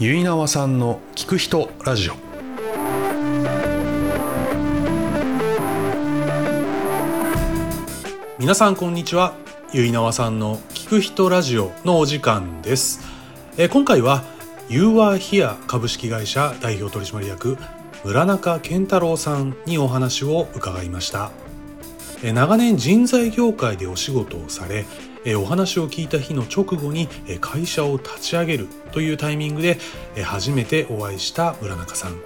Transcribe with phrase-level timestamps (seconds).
[0.00, 2.14] 結縄さんの聞く人ラジオ。
[8.40, 9.34] 皆さんこんにちは。
[9.72, 13.02] 結縄さんの聞く人ラジオのお時間です。
[13.56, 14.24] えー今回は
[14.68, 17.56] You are here 株式会社代表取締役
[18.04, 21.30] 村中健太郎さんにお話を伺いました。
[22.24, 24.86] え長年人材業界でお仕事をされ
[25.24, 29.78] えーお話を聞いた日の直後にえー会社を立ち上げるというタイミングで
[30.16, 32.20] えー初めてお会いした村中さん。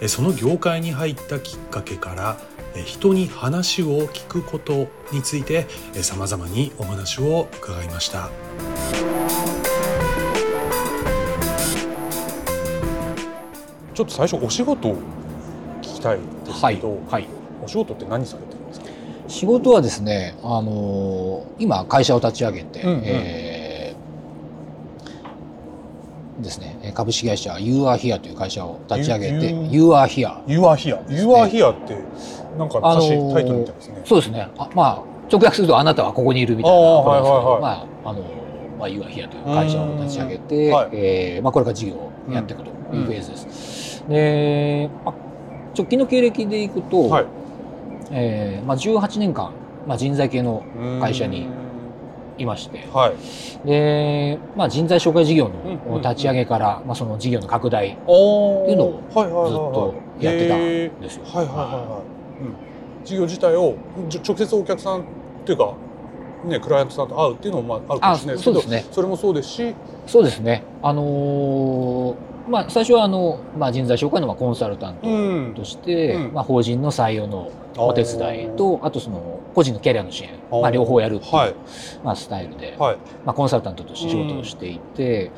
[0.00, 2.38] えーその業界に入ったきっかけから
[2.74, 5.66] えー人に話を聞くことについて
[6.02, 8.30] さまざまにお話を伺いました。
[13.94, 14.96] ちょっと最初お仕事を
[15.80, 17.28] 聞きたいですはいけど、、はい、
[17.62, 18.53] お仕事って何されてるんですか？
[19.34, 23.02] 仕事はですね、あのー今会社を立ち上げて、うんうん。
[23.04, 31.96] えーですねえー株式会社 You Are Here という会社を立ち上げて You- Are Here You are here You are here って
[32.58, 34.02] なんかあのータイトルみたいですね。
[34.04, 34.48] そうですね。
[34.56, 36.78] あまあ直訳するとあなたはここにいるみたいな。
[36.78, 37.52] こですけどはいはい。
[37.54, 37.68] はいま
[38.04, 38.20] ああの
[38.78, 40.74] まあ You Are Here という会社を立ち上げて、うん。
[40.74, 40.88] はい。
[40.92, 44.04] えーまあこれから事業をやっていくというフェーズです。
[44.08, 45.14] で、まあ
[45.76, 47.26] 直近の経歴でいくと、はい
[48.14, 49.52] えーまあ18年間
[49.86, 50.64] まあ人材系の
[51.00, 51.48] 会社に
[52.38, 52.86] いまして。
[52.92, 53.66] はい。
[53.66, 55.50] で、まあ、人材紹介事業
[55.86, 61.24] の立ち上げから、まあ、その事業の拡大おっていうのをずっとやってたんへですよ。
[61.24, 61.36] ー。
[61.36, 62.02] はいはいはいは
[62.40, 63.76] い、うん、事業自体を
[64.26, 65.04] 直接お客さんっ
[65.44, 65.74] ていうか
[66.44, 68.92] ねクライアントさんと会うっていうのもまああるかもしれないですけどあそうですね。
[68.92, 69.74] それもそうですし。
[70.06, 70.64] そうですね。
[70.82, 75.54] あのーまあ、最初はあの、まあ、人材紹介のまあコンサルタントん。
[75.54, 76.32] として、うん。
[76.34, 81.54] まあ、法人の採用のお手伝いとあとその個人のキャリアの支援、まあ、両方やるっていう、はい。
[82.04, 82.96] まあ、スタイルで、はい。
[83.24, 85.30] まあ、コンサルタントとして仕事をしていて、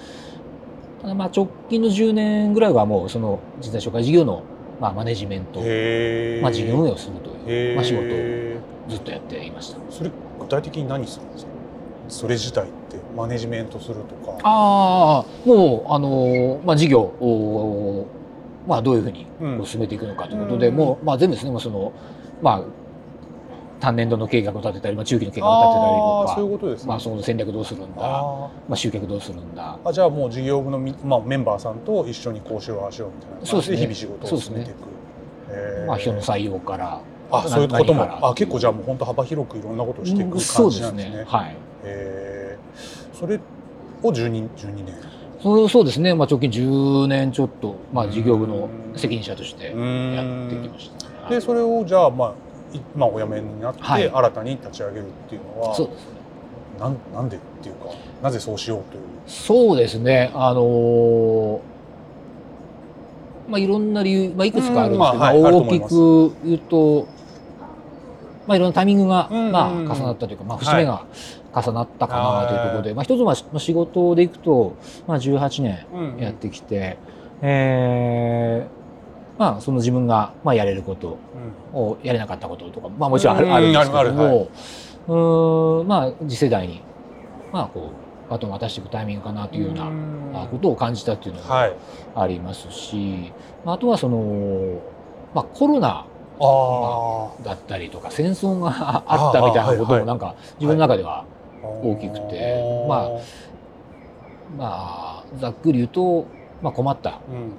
[1.02, 4.42] ただまあ直近の10年ぐらいはもうその人材紹介事業の
[4.80, 5.60] まあマネジメント、
[6.42, 8.18] まあ、事業運営をするという、まあ、仕事を
[8.88, 9.78] ずっとやっていました。
[9.90, 11.50] それ具体的に何するんですか？
[12.08, 14.38] それ自体ってマネジメントするとか。
[14.44, 18.06] ああもうあのまあ事業を
[18.68, 19.26] まあどういうふうに
[19.64, 20.76] 進めていくのかということで、うん。
[20.76, 21.92] もうまあ全部ですねもうその
[22.42, 22.62] まあ
[23.80, 29.78] 単年度の計画を立てたり、まあ、中期の計画を立てたりとかそういうことですね、まあその戦略どうするんだあまあ集客どうするんだ。
[29.84, 33.76] ーあじゃあもう事業部のみ、まあ、メンバーさんと一緒にこうしようああしようみたいなそうですね。
[33.76, 34.76] 日々仕事を進めていく、
[35.50, 35.86] へー。
[35.86, 37.00] まあ人の採用から
[37.30, 38.28] あそういうことも。
[38.28, 41.16] あ結構じゃあもう本当幅広くいろんなことをしていく感そうですじなんですね。
[41.18, 41.24] ね。
[41.26, 41.56] はい。
[41.84, 42.35] へー
[43.18, 43.40] それ
[44.02, 44.94] を12 12年。
[45.42, 49.74] そうそうですね、まあ、直近10年ちょっと、まあ、事業部の責任者としてやっ
[50.50, 50.90] てきまし
[51.22, 54.10] た、でそれをじゃあまあいまあお辞めになってはい。
[54.10, 56.10] 新たに立ち上げるっていうのは、そうですね。
[56.80, 57.86] なんなんでっていうか
[58.22, 59.02] なぜそうしようという？
[59.26, 61.60] そうですね、あのー
[63.48, 65.20] まあ、いろんな理由、まあ、いくつかあるんですけど、うん。
[65.20, 65.40] まあはい。
[65.42, 67.06] 大きく言うと、
[68.46, 71.04] まあ、いろんなタイミングが、うんうんうんまあ、重なったというか、まあ、節目が
[71.54, 74.76] 重なったかなというところで、まあ、一つはまあ仕事でいくと、
[75.06, 76.98] まあ、18年やってきて、
[77.42, 81.18] えーまあ、その自分が、まあ、やれること
[81.72, 84.48] をやれなかったこととか、まあ、もちろんある,、うんあるんですけども、
[85.08, 86.80] うーんまあ、次世代に、
[87.52, 87.90] まあ、こ
[88.28, 91.72] うバトンを渡していくタイミングかなというような、まあことを感じたっていうのがはい。
[92.14, 93.32] ありますし、
[93.64, 94.80] まあ、あとはその、
[95.34, 96.06] まあ、コロナあ
[96.38, 98.70] だったりとか戦争が
[99.06, 101.24] あったみたいなこともなんか自分の中では、あ
[101.82, 103.10] 大きくてまあ
[104.56, 106.26] まあ、ざっくり言うと、
[106.62, 107.20] まあ、困った。
[107.28, 107.52] うん。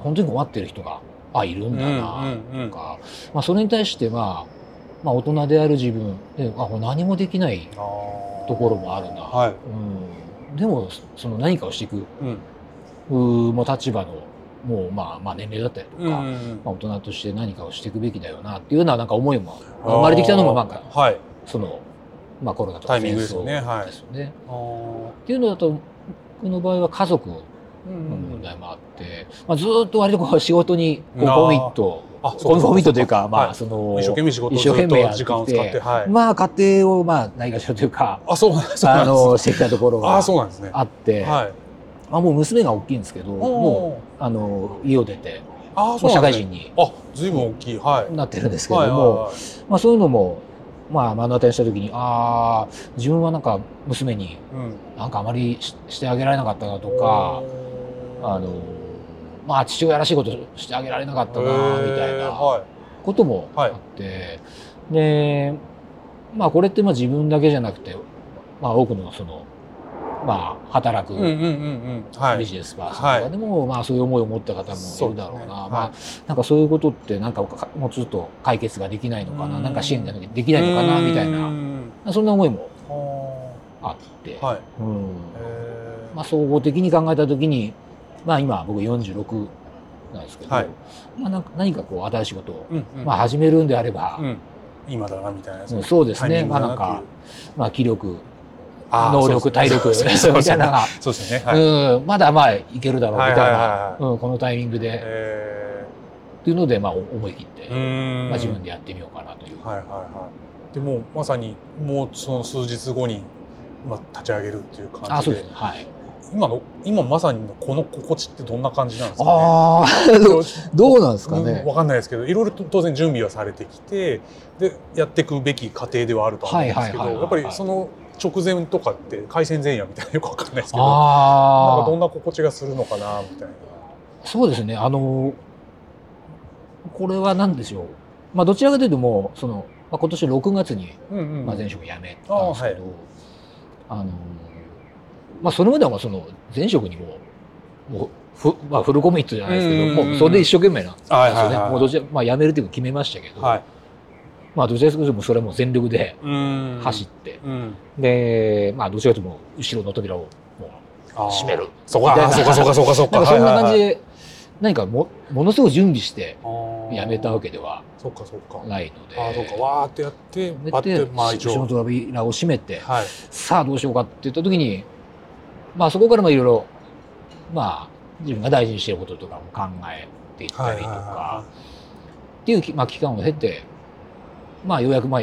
[0.00, 1.00] 本当に困ってる人が
[1.32, 2.24] あいるんだな
[2.68, 2.98] とか、
[3.32, 4.46] まあ、それに対して、まあ、
[5.04, 7.68] まあ大人である自分であ何もできない
[8.48, 9.54] ところもあるな、はい。
[10.50, 12.38] うん、でもその何かをしていくうん。
[13.10, 14.14] うーもう立場の
[14.64, 21.16] もう、まあ、まあ年齢だったりとか、うんまあ、大人として何かをしていくべきだよなっていうようななんか思いも生まれてきたのもなんかはい。
[21.46, 21.80] その、
[22.42, 23.62] まあ、コロナとかタイミングですよねね。
[23.66, 25.80] あーっていうのだと
[26.42, 27.42] 僕の場合は家族の
[27.86, 36.08] 問題もあって、まあ、ずーっと割とこう仕事にコミットコミットというかまはいあその、一生懸命仕事を時間を使って、はい。
[36.08, 36.50] まあ家
[36.80, 40.70] 庭をまあないがしろというかあ、そうなんそうなんあのですしてきたところあ、がそうなんですね。
[40.72, 41.52] あって、はい。
[42.12, 45.40] まあ、もう娘が大きいんですけどもうあの家を出て
[45.74, 46.14] あそうね。
[46.14, 47.78] 社会人にあ、ずいぶん大きい。
[47.78, 48.14] はい。
[48.14, 49.32] なってるんですけどはいも、
[49.70, 50.38] まあ、そういうのも、
[50.90, 54.74] まあ、目の当たりにした時にああ自分はなんか娘にうん。
[54.98, 57.42] なんかあまりししてあげられなかったなとか
[58.22, 58.52] あの
[59.46, 62.64] まあ父親らしいことしてあげられなかったなみたいなは
[63.02, 64.38] こともあって、
[64.90, 65.54] で
[66.36, 67.96] まあこれってまあ自分だけじゃなくて、
[68.60, 69.44] まあ、多くのその
[70.24, 75.92] まあ、働くビジネスパーソンとかでも、まあ、そういう思いを持った方もいるだろうな、まはあ、
[76.26, 79.62] なんかそういうことってなんかかもうちょっと解決ができないのかな、うん。
[79.62, 81.50] なんか支援ができないのかなみたいな、
[82.04, 82.68] なそんな思いも
[83.80, 84.60] はあって、はい。
[84.80, 84.96] うん。
[85.36, 86.16] えー。
[86.16, 87.72] まあ、総合的に考えた時に、
[88.24, 89.46] まあ、今僕46
[90.14, 90.68] なんですけど、はい。
[91.18, 92.66] まあ、なんか何かこう新しいことを、
[93.04, 94.38] まあ、始めるんであれば、うん。
[94.88, 95.64] 今だなみたいな。
[95.64, 96.44] うんそうですね。
[96.44, 97.02] まあなんか
[97.56, 98.16] まあ、気力
[98.92, 99.94] 能力体力。
[99.94, 100.34] そうですね。
[100.36, 101.42] みたいなのがそうですね。
[101.44, 101.60] はい。
[101.60, 105.86] うん、まだまあいけるだろうみたいな、うん、このタイミングで、え
[106.42, 109.64] っていうので、まあ、思い切って、まあ、自分でやってみようかなという。
[109.64, 110.28] はいはいは
[110.72, 110.74] い。
[110.74, 111.54] でもうまさに
[111.84, 113.22] もうその数日後に
[113.88, 115.14] まあ立ち上げるっていう感じで。
[115.14, 115.44] あそうです。
[115.44, 115.86] ねはい。
[116.32, 119.30] 今の今まさにのこの心地ってどんな感じなんですかね？
[119.30, 120.42] ああどう
[120.74, 124.20] どうなんですかうんねわかんないですけどいろいろと当然準備はされてきて
[124.58, 127.88] でやっていくべき過程ではあるとは思うんですけどやっぱりその
[128.22, 133.54] 直前とかって回線前夜みたいな よくわかんないですけどなんあかどんな心地がするのかなみたいな。
[134.24, 134.76] あそうですね。
[134.76, 135.32] あの
[136.92, 137.84] これは何でしょう、
[138.34, 142.82] まあ、どちらかというともうその、まあ、今年6月に、うんうんまあ、前職辞めたんですけど
[143.88, 144.04] ああ、の
[145.42, 146.22] まあ、それまではその
[146.54, 147.18] 前職にも
[147.90, 153.62] もうふ、まあ、フルコミットじゃないですけど、うんうんうんもうそれで一生懸命なんですよね、はいはいはいもうどちら、まあ、辞めるっていうの決めましたけど、はい
[154.54, 156.80] まあ、どちらかというともうそれはもう全力でうん。
[156.82, 157.74] 走って、うん。
[157.98, 160.26] で、まあ、どちらかというともう後ろの扉をも
[160.66, 161.68] う閉める。
[161.86, 163.16] そうかそうかそうかそうかそうか。
[163.16, 164.00] なんかそんな感じはいで、
[164.60, 166.50] 何かもものすごい準備しては
[166.92, 168.62] いはい辞めたわけではそうかそうか。
[168.68, 169.64] ないので、あーそうか。
[169.64, 171.50] わーってやってでパッてまあ一応。
[171.50, 173.06] 後ろの扉を閉めて、はい。
[173.30, 174.84] さあどうしようかって言った時に、
[175.74, 176.66] まあそこからもいろいろ、
[177.54, 177.88] まあ
[178.20, 180.06] 自分が大事にしていることとかも考え
[180.36, 181.44] ていったりとはいはいはか、
[182.42, 183.62] っていうき、まあ、期間を経て、
[184.64, 185.20] まあようやくまあ、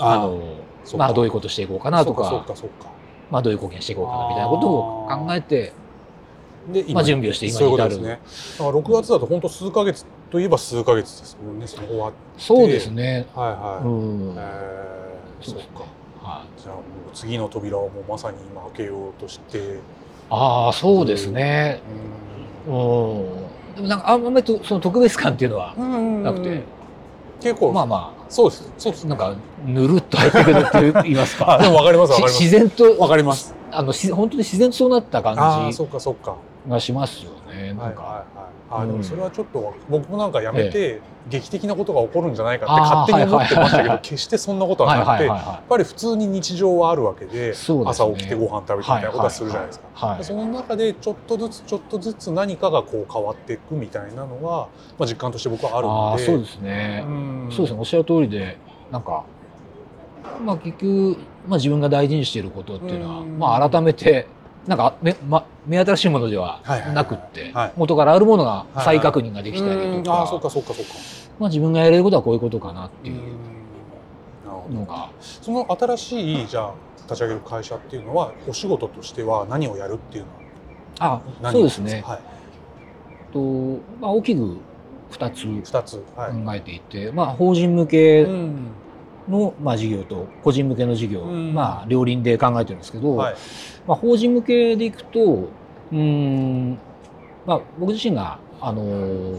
[0.00, 0.40] あの、
[0.96, 2.90] まあどういうことしていこうかなとそうか、かそうか
[3.30, 5.72] まあどういう貢献していこうかなみたいなことを考えて、
[6.72, 7.70] でまあ準備をして今に至る。
[7.70, 8.08] ことですね
[8.58, 13.26] だから6月だと本当数ヶ月といえば数ヶ月ですもんねその終わっそうですね。
[13.34, 14.34] はいはい、うん。
[14.34, 16.60] えはー、そうかい。
[16.60, 16.82] じゃあもう
[17.14, 19.80] 次の扉をもうまさに今開けようとして
[20.30, 21.80] ああ、そうですね。
[22.66, 23.74] うん。
[23.74, 26.62] でもなんかあんまりとその特別感っていうのはうんなくて、
[27.40, 28.72] 結構、まあまそうです。
[28.78, 29.04] そうです。
[29.04, 29.34] あ、なんか
[29.66, 31.52] ぬるっと入ってくるって言いますか。
[31.54, 32.34] あでも分かります分かります。
[32.38, 33.54] し自然とわかります。
[33.70, 35.34] あのし本当に自然とそうなったあ感
[35.66, 36.36] あじそうかそうか
[36.68, 37.72] がしますよね。
[37.74, 38.24] なんか、
[38.70, 38.98] あでうん。
[38.98, 50.18] もそれはちょっと僕もなんかやめて劇的なことが起こるんじゃないかって勝手に思ってましたけど決してそんなことははいなくてやっぱり普通に日常はあるわけで朝起きてご飯食べてみたいなことはするじゃないですか。
[50.22, 54.68] その中でちょっとずつちょっとずつ何かがこう変わっていくみたいなのは、
[54.98, 56.22] まあ、実感として僕はあるあので。
[56.22, 57.04] あそうですね。
[57.06, 57.48] ん。
[57.50, 57.78] そうですね。
[57.78, 58.58] おっしゃる通りで
[58.90, 59.24] なんか
[60.44, 61.16] まあ結局
[61.46, 63.38] まあ自分が大事にしていることっていうのはうん。
[63.38, 64.26] まあ改めて
[64.66, 66.94] なんかめま目新しいものでははいはいはい。
[66.94, 67.72] なくってはい。
[67.76, 68.84] 元からあるものがはいはい。
[68.84, 70.02] 再確認ができたりうん。
[70.02, 70.92] とああそうか、かそうかそうか。
[71.38, 73.22] まあ自分がやれることはこういうことかなっていう
[74.72, 75.10] のが。
[75.20, 76.74] その新しいじゃあ
[77.04, 80.30] 立ち上げる会社っていうのはお仕事としては何をやるっていうの
[81.00, 81.14] は？
[81.14, 82.02] あ何そうですね。
[82.06, 82.20] はい、
[83.32, 83.40] と
[84.00, 84.58] まあ大きく
[85.10, 88.68] 2つ考えていて、まあ、法人向けうん
[89.28, 91.54] の、まあ、事業と個人向けの事業、うん。
[91.54, 93.34] まあ、両輪で考えてるんですけど、はい。
[93.86, 96.78] まあ、法人向けでいくとうーん、
[97.46, 99.36] まあ、僕自身が、あのー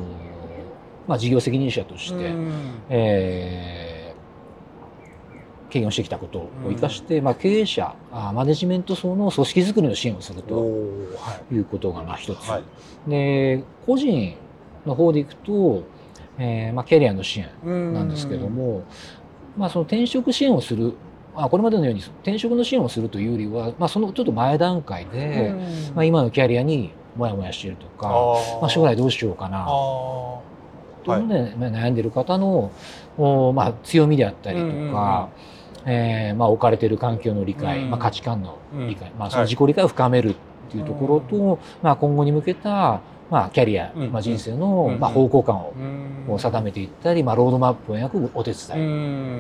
[1.08, 2.82] まあ、事業責任者として、うん。
[2.90, 3.94] えー
[5.70, 10.68] 経験をしてきたことを生かして、まあ、経営者あマネジメント層の組織づくりの支援をするおと
[11.52, 11.56] い。
[11.56, 12.64] いうことがまあ一つ、はい。
[13.10, 14.36] で個人
[14.86, 15.82] の方でいくと、
[16.38, 18.84] えーまあ、キャリアの支援うんなんですけども、
[19.58, 20.94] まあ、その転職支援をする、
[21.36, 25.96] まあ、これまでのように転職の支援をするというよりは、まあ、そのちょっと前段階で、うん。
[25.96, 28.12] まあ、今のキャリアにモヤモヤしているとか、あ
[28.62, 29.68] まあ、将来どうしようかあなー。
[31.06, 31.20] とい。
[31.20, 32.72] うので、まあ悩んでいる方の、
[33.18, 35.30] おまあ、強みであったりとか、
[35.86, 37.90] えーまあ、置かれている環境の理解、うん。
[37.92, 38.58] まあ、価値観の
[38.88, 39.20] 理解、うん。
[39.20, 40.36] まあ、その自己理解を深めるっ
[40.72, 44.12] ていうところと、まあ、今後に向けた、まあ、キャリア、うん。
[44.12, 45.00] まあ、人生の、うん。
[45.00, 45.74] まあ、方向感を
[46.24, 46.28] うん。
[46.28, 48.86] こう定めていったり、まあ、ロードマップを描くお手う伝い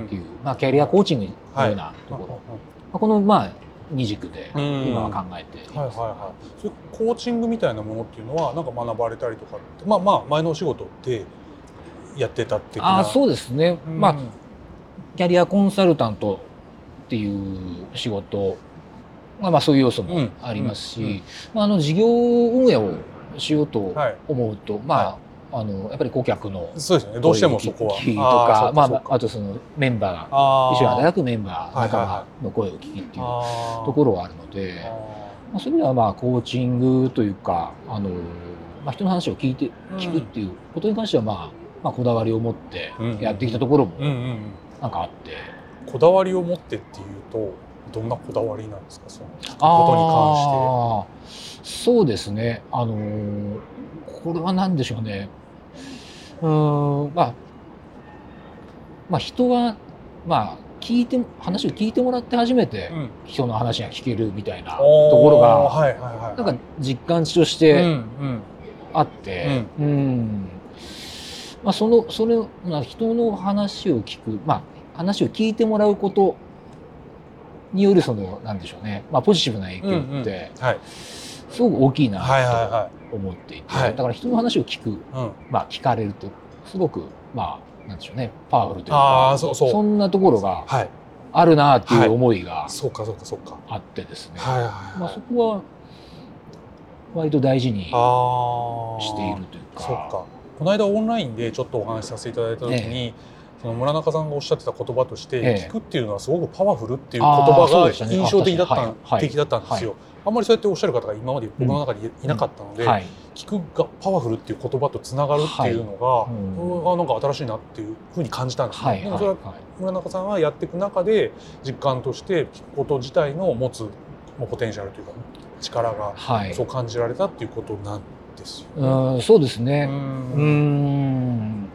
[0.02, 1.26] んっていう、まあ、キャリアコーチング
[1.56, 2.36] のようなところ、ま
[2.94, 3.52] あ、この、まあ、
[3.92, 4.88] 二軸でうん。
[4.88, 5.98] 今は考えています。
[6.00, 6.62] はいはいはい。
[6.62, 11.26] そういうコーチングみたいなものっていうのはなんか学ばれたりとかまあまあ前のお仕事で
[12.18, 14.00] やってたっていうああそううですね、ん。
[14.00, 14.16] まあ、
[15.16, 16.40] キャリアコンサルタント
[17.06, 18.58] っていう仕事、
[19.42, 21.10] まあ、まあそういう要素もありますし、うん。
[21.10, 21.22] うん。
[21.54, 22.94] まあ、あの事業運営を
[23.38, 24.16] しようとはい。
[24.28, 25.18] 思うと、まあ、
[25.56, 27.20] あのやっぱり顧客のそうですよね。
[27.22, 27.98] どうしてもそこは。
[27.98, 33.24] 聞きとかまああとそのメンバー一緒に働くメンバー仲は間の声を聞きっていう
[33.86, 34.82] ところはあるので、
[35.52, 38.18] まあ、そういう意味ではまあコーチングというかあの、ま
[38.88, 41.52] あ、人の話を聞いて聞くっていうことに関しては、まあ、
[41.84, 42.92] まあこだわりを持って
[43.22, 44.00] やってきたところも
[44.82, 45.38] なんかあって、
[45.92, 47.54] こだわりを持ってっていうと
[47.92, 49.06] どんなこだわりなんですか？
[49.08, 49.60] そのことに
[51.22, 51.64] 関して。
[51.64, 52.64] そうですね。
[52.72, 52.98] あの
[54.24, 55.30] これは何でしょうね
[56.44, 56.48] う
[57.10, 57.34] んまあ
[59.10, 59.78] まあ人は
[60.28, 62.92] まあ聞いて話を聞いてもらって初めて
[63.24, 68.02] 人の話が聞けるみたいなところが、なんか実感値として
[68.92, 70.50] あって、うん、うん、
[71.64, 72.36] まあ、そのそれ、
[72.66, 74.62] まあ、人の話を聞く、まあ、
[74.98, 76.36] 話を聞いてもらうこと
[77.72, 80.52] によるそのなんでしょうね、まあ、ポジティブな影響って、
[81.54, 84.98] すごく大きいなと思っていて、だから人の話を聞く、
[85.50, 86.28] まあ、聞かれると
[86.66, 90.66] すごくまあなんでしょうねパワフルというかそそんなところが
[91.32, 95.62] あるなっていう思いがあってですね、まあ、そこは
[97.14, 97.96] 割と大事にしてい
[99.36, 99.84] るというか。
[99.84, 100.26] そうか。
[100.60, 103.14] この間オンラインでちょっとお話しさせていただいた時に、
[103.64, 109.96] その村中さんがおっしゃってた言葉として「聞く」っていうのはすごくパワフルっていう言葉が印象的だった的だったんですよ。
[110.26, 112.86] あんまりそうやっておっしゃる方が今まで僕の中にいなかったので、
[113.36, 119.02] 聞くがパワフルっていう言葉とつながるっていうのが、あなんか新しいなっていうふうに感じたんですね。
[119.04, 119.36] でもそれは
[119.80, 121.32] 村中さんはやっていく中で
[121.64, 123.90] 実感として聞くこと自体の持つ
[124.50, 125.14] ポテンシャルというか
[125.60, 126.14] 力が
[126.54, 128.02] そう感じられたっていうことなん
[128.38, 129.88] ですよ、ね、そうですね。
[129.90, 129.94] う
[130.42, 131.70] ん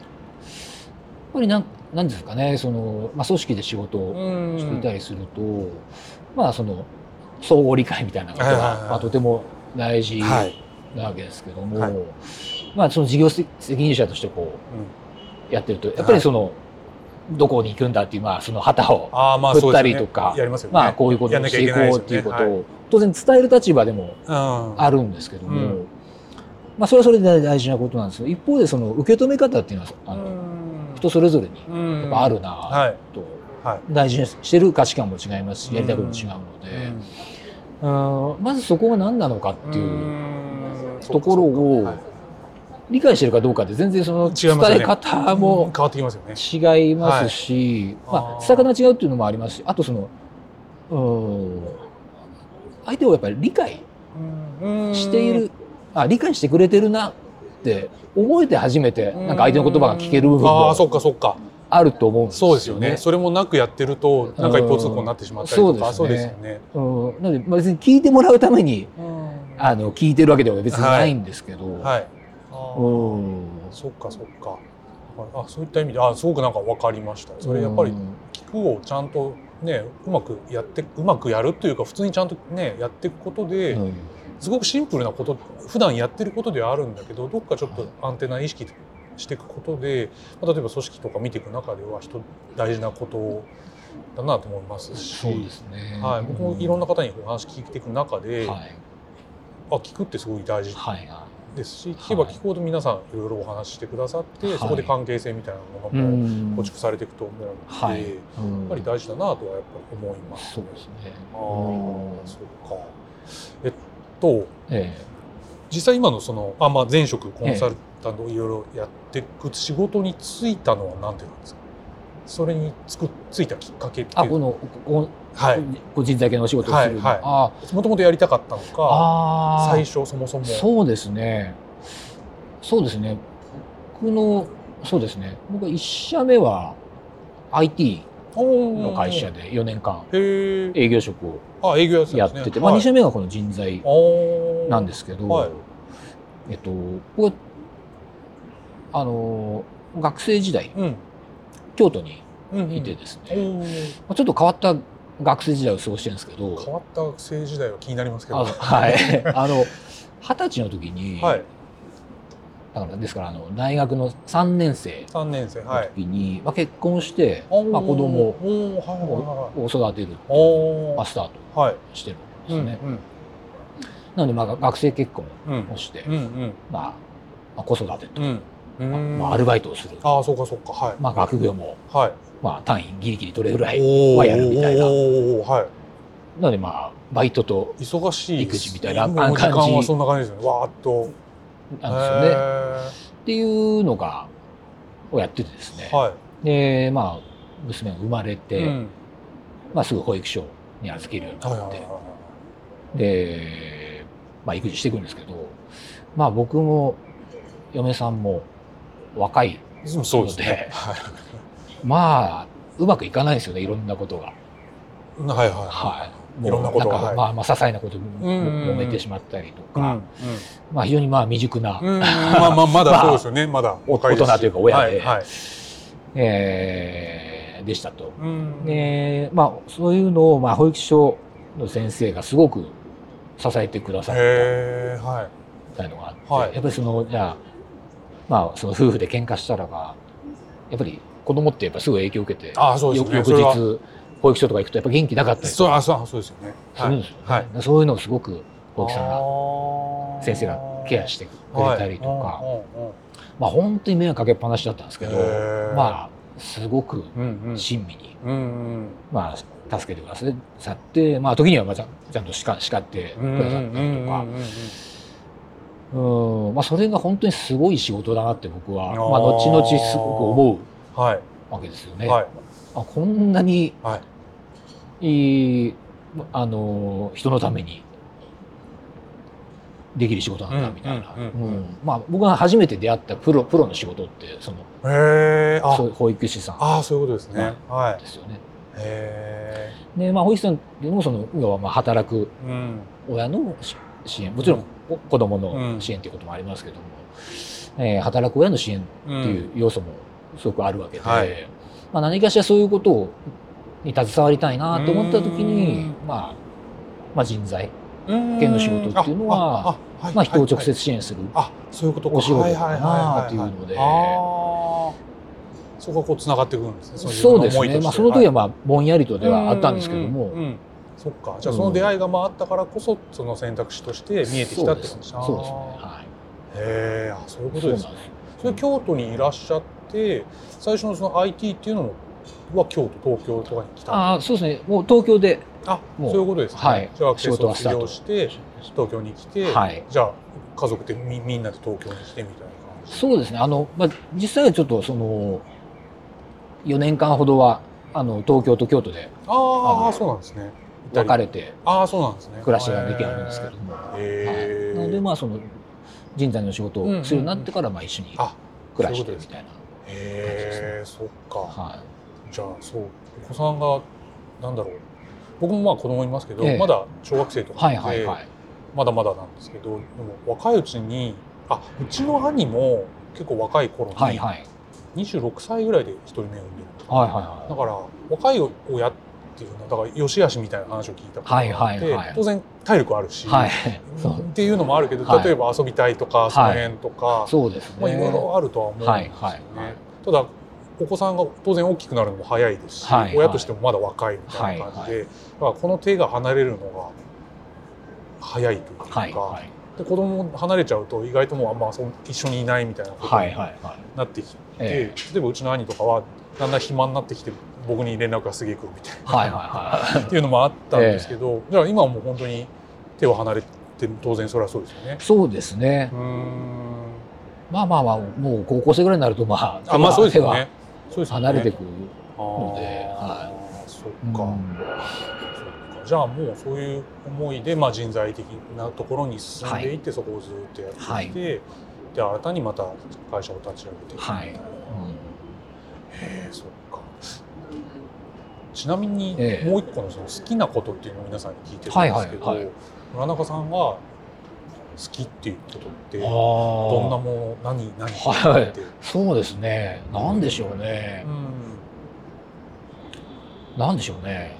[1.32, 5.70] ぱりなんなんですかねその、まあ、組織で仕事をしていたりすると、
[6.36, 6.84] まあその
[7.40, 8.50] 相互理解みたいなことが、
[8.88, 9.44] まあ、とても
[9.76, 11.92] 大事なわけですけども、はい、
[12.74, 14.52] まあその事業責任者としてこ
[15.50, 16.52] うやってるとやっぱりその、
[17.32, 19.10] どこに行くんだっていう、まあ、その旗を
[19.54, 20.34] 振ったりとか、
[20.72, 25.84] まあ、こういうことをしていこうっていうことを、当然伝える立場でもあるんですけども、
[26.78, 30.24] まあ、それはそれで大事なことなんですけど一方でその受け止め方っていうのはあの、
[30.98, 33.24] 人それぞれにやっぱあるなと、
[33.90, 38.44] 大事にしてる価値観も違いますしやりたいことも違うので、うん。
[38.44, 41.94] まずそこが何なのかっていうところを
[42.90, 45.70] 理解してるかどうかで全然その伝え方も
[46.52, 50.08] 違いますしまあ伝え方が違うっていうのもありますしあとその
[50.90, 51.68] うん
[52.86, 53.82] 相手をやっぱり理解
[54.94, 55.50] している
[55.94, 57.12] あ理解してくれてるな
[57.58, 60.74] って覚えて初めてなんか相手の言葉が聞ける部分も
[61.70, 62.50] あると思うんですよね。
[62.50, 62.96] そうですよね。
[62.96, 66.60] それもなくやってるとなんか一方通行になってしまったりとか、そうですよね。
[66.74, 68.86] うん、なので別に聞いてもらうために
[69.58, 71.80] あの聞いてるわけでは別にないんですけど。
[71.80, 72.06] はい。
[72.78, 73.44] うん。
[73.70, 74.58] そっかそっか。
[75.34, 77.32] あそういった意味であすごくなんか分かりました。
[77.40, 77.92] それやっぱり
[78.32, 83.72] 聞くをちゃんとねうまくやってうまくやるっていうか普通にちゃんとねやっていくことで。
[83.72, 83.92] うん
[84.40, 85.36] すごくシンプルなこと
[85.68, 88.66] 普段やってることではあるんだけどどっかちょっとアンテナ意識
[89.16, 92.22] していくことで、まあ、例えば組織とか見ていく中では人
[92.56, 93.44] 大事なこと
[94.16, 95.16] だなと思いますし。
[95.16, 98.74] そうですね、はい、僕もいろんな方にお話聞いていく中で、はい、
[99.70, 100.74] あ聞くってすごい大事
[101.56, 109.48] ですし、聞けば聞くほど皆さんいろいろお話してくださって、はい、そこで関係性みたいなものも構築されていくと思うので、はい、やっぱり大事だなとはやっぱ
[109.90, 111.12] り思います、そうですね。
[111.32, 111.38] ああ
[112.26, 112.76] そうか。
[113.64, 113.76] えっと、
[114.70, 114.92] ええ、
[115.70, 121.60] 実際今のそのあ、まあ、前職コンサルタントいろいろやっていく仕事に就いたのは何でなんですか？
[122.26, 124.26] それにつくついたきっかけっていう。
[124.26, 125.62] あこのこはい、
[125.94, 130.44] 個人材系のお仕事をする、はいはい、もともとやりたかったのか最初そもそも。
[130.44, 131.54] そうですね。
[132.60, 133.16] そうですね。
[134.00, 134.46] 僕の
[134.82, 135.36] そうですね。
[135.48, 136.74] 僕は1社目は
[137.52, 138.02] IT
[138.34, 140.02] の会社で4年間。
[140.12, 141.38] 営業職を
[142.16, 143.82] やってて、まあ、2社目がこの人材
[144.68, 145.52] なんですけど、
[146.50, 146.70] えっと
[147.16, 147.34] 僕
[148.92, 149.64] あの
[149.98, 150.70] 学生時代、
[151.76, 152.22] 京都に
[152.76, 153.36] いてですね、
[154.08, 154.74] まあ、ちょっと変わった
[155.22, 158.44] 学生時代を過ごしてるんですけど変わった学生時代は気になりますけど。
[158.44, 158.94] はい。
[159.34, 159.64] あの
[160.20, 161.42] 二十歳の時に、はい、
[162.80, 165.24] だからですからあの大学の3年生の
[165.94, 170.08] 時に、はい、まあ、結婚して、まあ、子供を育てる
[170.96, 172.18] まあ、スタートしてるん
[172.48, 172.78] ですね。
[172.82, 172.98] うんうん、
[174.16, 175.24] なので、まあ、学生結婚
[175.72, 176.82] をして、うんうん、まあ、
[177.56, 179.96] まあ、子育てと、まあ、まあ、アルバイトをする。
[180.02, 180.96] あそうかそうか、はい。
[181.00, 182.12] まあ、学業も、はい。
[182.42, 183.80] まあ、単位ギリギリ取れるぐらい
[184.16, 184.84] はやるみたいな。
[184.84, 185.78] はい
[186.38, 189.42] なのでまあバイトと忙しい育児みたいな感じ。
[189.42, 190.46] 時間はそんな感じですね。
[190.46, 191.10] わーっと。
[191.80, 193.08] なんですよね。
[193.22, 194.26] っていうのが
[195.10, 197.28] をやっててですね、はい、でまあ
[197.66, 198.88] 娘が生まれて、うん、
[199.74, 200.44] まあ、すぐ保育所
[200.82, 201.86] に預けるようになって、
[202.94, 204.04] で、
[204.46, 205.48] まあ、育児していくんですけど、
[206.16, 206.94] まあ、僕も
[207.72, 208.42] 嫁さんも
[209.16, 210.68] 若いそうですね。
[210.72, 210.96] はい、
[211.84, 212.46] まあ
[212.78, 214.32] うまくいかないですよねいろんなことが。
[215.34, 216.08] はいはいはい。
[216.08, 216.84] いろんなんか
[217.16, 220.00] まあまあ些細なことで揉めてしまったりとか、
[220.72, 225.22] まあ非常にまあ未熟な、 まあまあまだそうですよね、まだ大人というか親で、はい
[226.14, 228.12] えー、でしたと。
[228.64, 231.16] でまあそういうのをまあ保育所
[231.58, 232.66] の先生がすごく
[233.36, 234.26] 支えてくださったみ
[235.76, 237.36] たいのがあって、やっぱりそのじゃあ
[238.28, 239.94] まあその夫婦で喧嘩したらば
[240.70, 242.54] やっぱり子供ってやっぱすぐ影響を受けて
[242.94, 243.80] 翌日
[244.20, 246.54] 保育所とか行くとやっぱ元気なかったりそうあそうそうですよね。
[246.74, 247.22] するんですよ、ね。
[247.24, 248.42] はい、そういうのをすごく
[248.74, 250.58] 保育さんが先生が
[250.88, 252.42] ケアしてくれたりとか、
[253.38, 255.16] まあ本当に迷惑かけっぱなしだったんですけど
[255.76, 257.04] まあすごく
[257.56, 258.16] 親身に、
[259.12, 259.36] まあ
[259.78, 260.16] 助けてくだ
[260.58, 261.84] さって、まあ時にはまあちゃ
[262.20, 264.24] んと叱叱ってくださったりとか。
[265.90, 265.96] う
[266.46, 270.58] んまあ、それが本当にすごい仕事だなって僕はまあ、後々すごく思
[270.96, 271.18] うわ
[271.62, 272.06] けですよね。
[272.06, 272.26] はい、
[272.80, 274.00] あこんなに、は
[275.00, 275.74] い、い
[276.32, 277.82] あの人のために
[279.96, 281.14] できる仕事なんだみたいな、
[281.84, 286.56] まあ、僕が初めて出会ったプロプロの仕事ってそのへそう保育士さん。
[286.60, 287.54] あそういうことですね。
[287.68, 288.38] はい、ですよね。
[288.76, 292.28] へでまあ保育士さんっていうのもその要はまあ働く
[293.08, 293.56] 親の
[294.04, 294.34] 支援。
[294.34, 294.64] もちろん
[295.10, 296.82] 子どもの支援ということもありますけども、
[297.78, 299.86] うん、えー、働く親の支援っていう要素も
[300.38, 301.48] すごくあるわけで、はい、
[301.92, 303.08] まあ、何かしらそういうことを
[303.84, 306.34] に携わりたいなと思った時に、まあ、
[307.14, 307.70] まあ人材
[308.06, 309.78] 系の仕事っていうのは、
[310.14, 312.16] まあ、人を直接支援するお仕事か
[312.80, 313.76] なというので。
[315.78, 317.12] そこがこうつながってくるんですね。
[317.12, 317.80] そうですね。
[317.80, 320.32] まあその時はまあぼんやりとではあったんですけども、
[320.96, 321.36] そっか。
[321.40, 325.08] じゃあその出会いが回ったからこそその選択肢として見えてきたって感じ。
[325.08, 325.50] そうです。
[325.52, 325.56] ね。
[325.78, 326.04] はい。
[326.04, 326.06] へ
[326.56, 327.90] えそういうことですね。
[328.42, 330.24] それ京都にいらっしゃって
[330.58, 331.92] 最初のその IT っていうの
[332.54, 334.60] は京都東京とかに来たああそうですね。
[334.66, 335.40] もう東京で。
[335.66, 338.30] あそういうことですね、はい、じゃあ学生卒業して
[338.74, 340.12] 東京に来て、はい、じゃあ
[340.56, 342.92] 家族でみみんなで東京に来てみたいな感じ？
[342.92, 343.38] そうですね。
[343.38, 345.42] あの、まあ、実際はちょっとその
[346.64, 347.60] 4年間ほどは
[347.92, 350.50] あの東京と京都でああそうなんですね。
[350.94, 352.40] 分かれてあそうなんですね。
[352.42, 355.38] 暮らしができるんですけども、はい、なのでまあその
[356.16, 358.16] 人材の仕事をするようになってからまあ一緒に
[358.74, 359.50] 暮らしてみたいな
[359.88, 360.82] 感じですね。
[360.84, 361.76] そっか、は
[362.30, 362.82] い、じゃあそう
[363.24, 363.80] お子さんが
[364.42, 364.72] なんだろう。
[365.40, 368.26] 僕もまあ子供いますけど、まだ小学生とかで、はいはい、
[368.74, 369.82] まだまだなんですけどでも
[370.26, 371.14] 若いうちに
[371.48, 374.44] あうちの兄も結構若い頃に、はいはい、
[374.96, 376.48] 26歳ぐらいで一人目を産んでる、
[376.88, 377.78] はいはいはい、だから
[378.10, 379.07] 若い親って
[379.38, 387.76] っていうのだから良し悪しみたいな話を聞いたことがあって、はいはいはい、当然体力あるし、はい、っていうのもあるけど例えば遊びたいとか、その辺とか、そうですね。
[387.80, 389.10] まあ、いろいろあるとは思うんですよね。
[389.20, 389.40] はい
[390.04, 390.24] ただ
[390.80, 395.08] お子さんが当然大きくなるのも早いですし、はいはい、親としてもまだ若いみたいな感じで、はいはい、だ
[395.40, 396.90] からこの手が離れるのが
[398.20, 401.70] 早いというか、はいはい、で子供離れちゃうと意外ともうあんま
[402.04, 403.34] 一緒にいないみたいなことに
[403.96, 404.78] なってきて、はいはい。
[404.78, 406.04] はい、例えばうちの兄とかは
[406.38, 407.32] だんだん暇になってきて
[407.68, 412.46] 僕に連絡がすげえ来るみたいな、はいはいはい、っていうのもあったんですけど、えー、じゃあ今はもう本当に
[412.98, 414.96] 手を離れて当然それはそうですよね。
[414.98, 415.90] そうですね。
[417.52, 420.48] まあまあまあもう高校生ぐらいになるとまああまあそうですよね。
[420.90, 421.68] そうです離れてくる
[422.18, 422.64] ので、
[422.96, 423.32] は
[423.66, 424.34] い、そっか。
[425.86, 428.26] じゃあもうそういう思いで、まあ、人材的
[428.58, 431.40] なところに進んでいって、はい、そこをずっとやっていて、はい、で
[431.96, 432.66] 新たにまた
[433.10, 433.94] 会社を立ち上げて。
[433.94, 434.16] いくみたいな。
[434.16, 434.28] はい。
[434.28, 434.38] うん、へ
[436.26, 436.46] えそっ
[438.58, 442.54] ちなみにもう一個のその好きなことっていうのを皆さんに聞いてるんですけど、はいはいはい、
[442.92, 443.78] 村中さんが好
[444.90, 445.60] きっていうことっ
[445.92, 449.80] てどんなもの何何はい、そうですね。
[449.92, 451.10] 何でしょうね、う
[453.58, 454.36] ん、何でしょうね。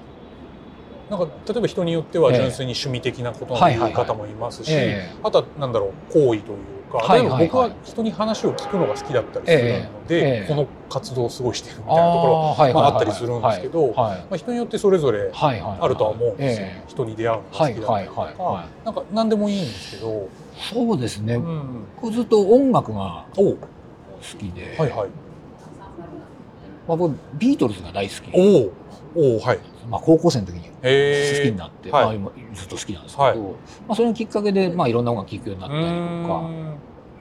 [1.09, 4.75] なんか例えば人によっては純粋に趣味的なことの言う方もいますし、
[5.23, 6.57] あとはなんだろう行為という
[6.89, 20.29] か、はいはいはい、僕は人に話を聞くのが好きだったりするので、えー、この活動をすごいしてるみたいなところはまあ、あったりするんですけど、まあ、人によってそれぞれあるとは思うんですよ、えー、人に出会うのが好きだったりとか、はいはいはい、なんか何でもいいんですけど。
[20.59, 23.55] そうですね、うん、ずっと音楽が好
[24.37, 25.09] きで、はいはい。
[26.85, 28.29] まあ、僕ビートルズが大好き。
[28.33, 28.71] お
[29.15, 33.45] おはいまあ、高校生の時に好きになって、まあ、今ずっと好きなんですけど、はい、ま
[33.89, 36.41] あ、それのきっかけで、まあ、いろんな音楽聴くようになったりとか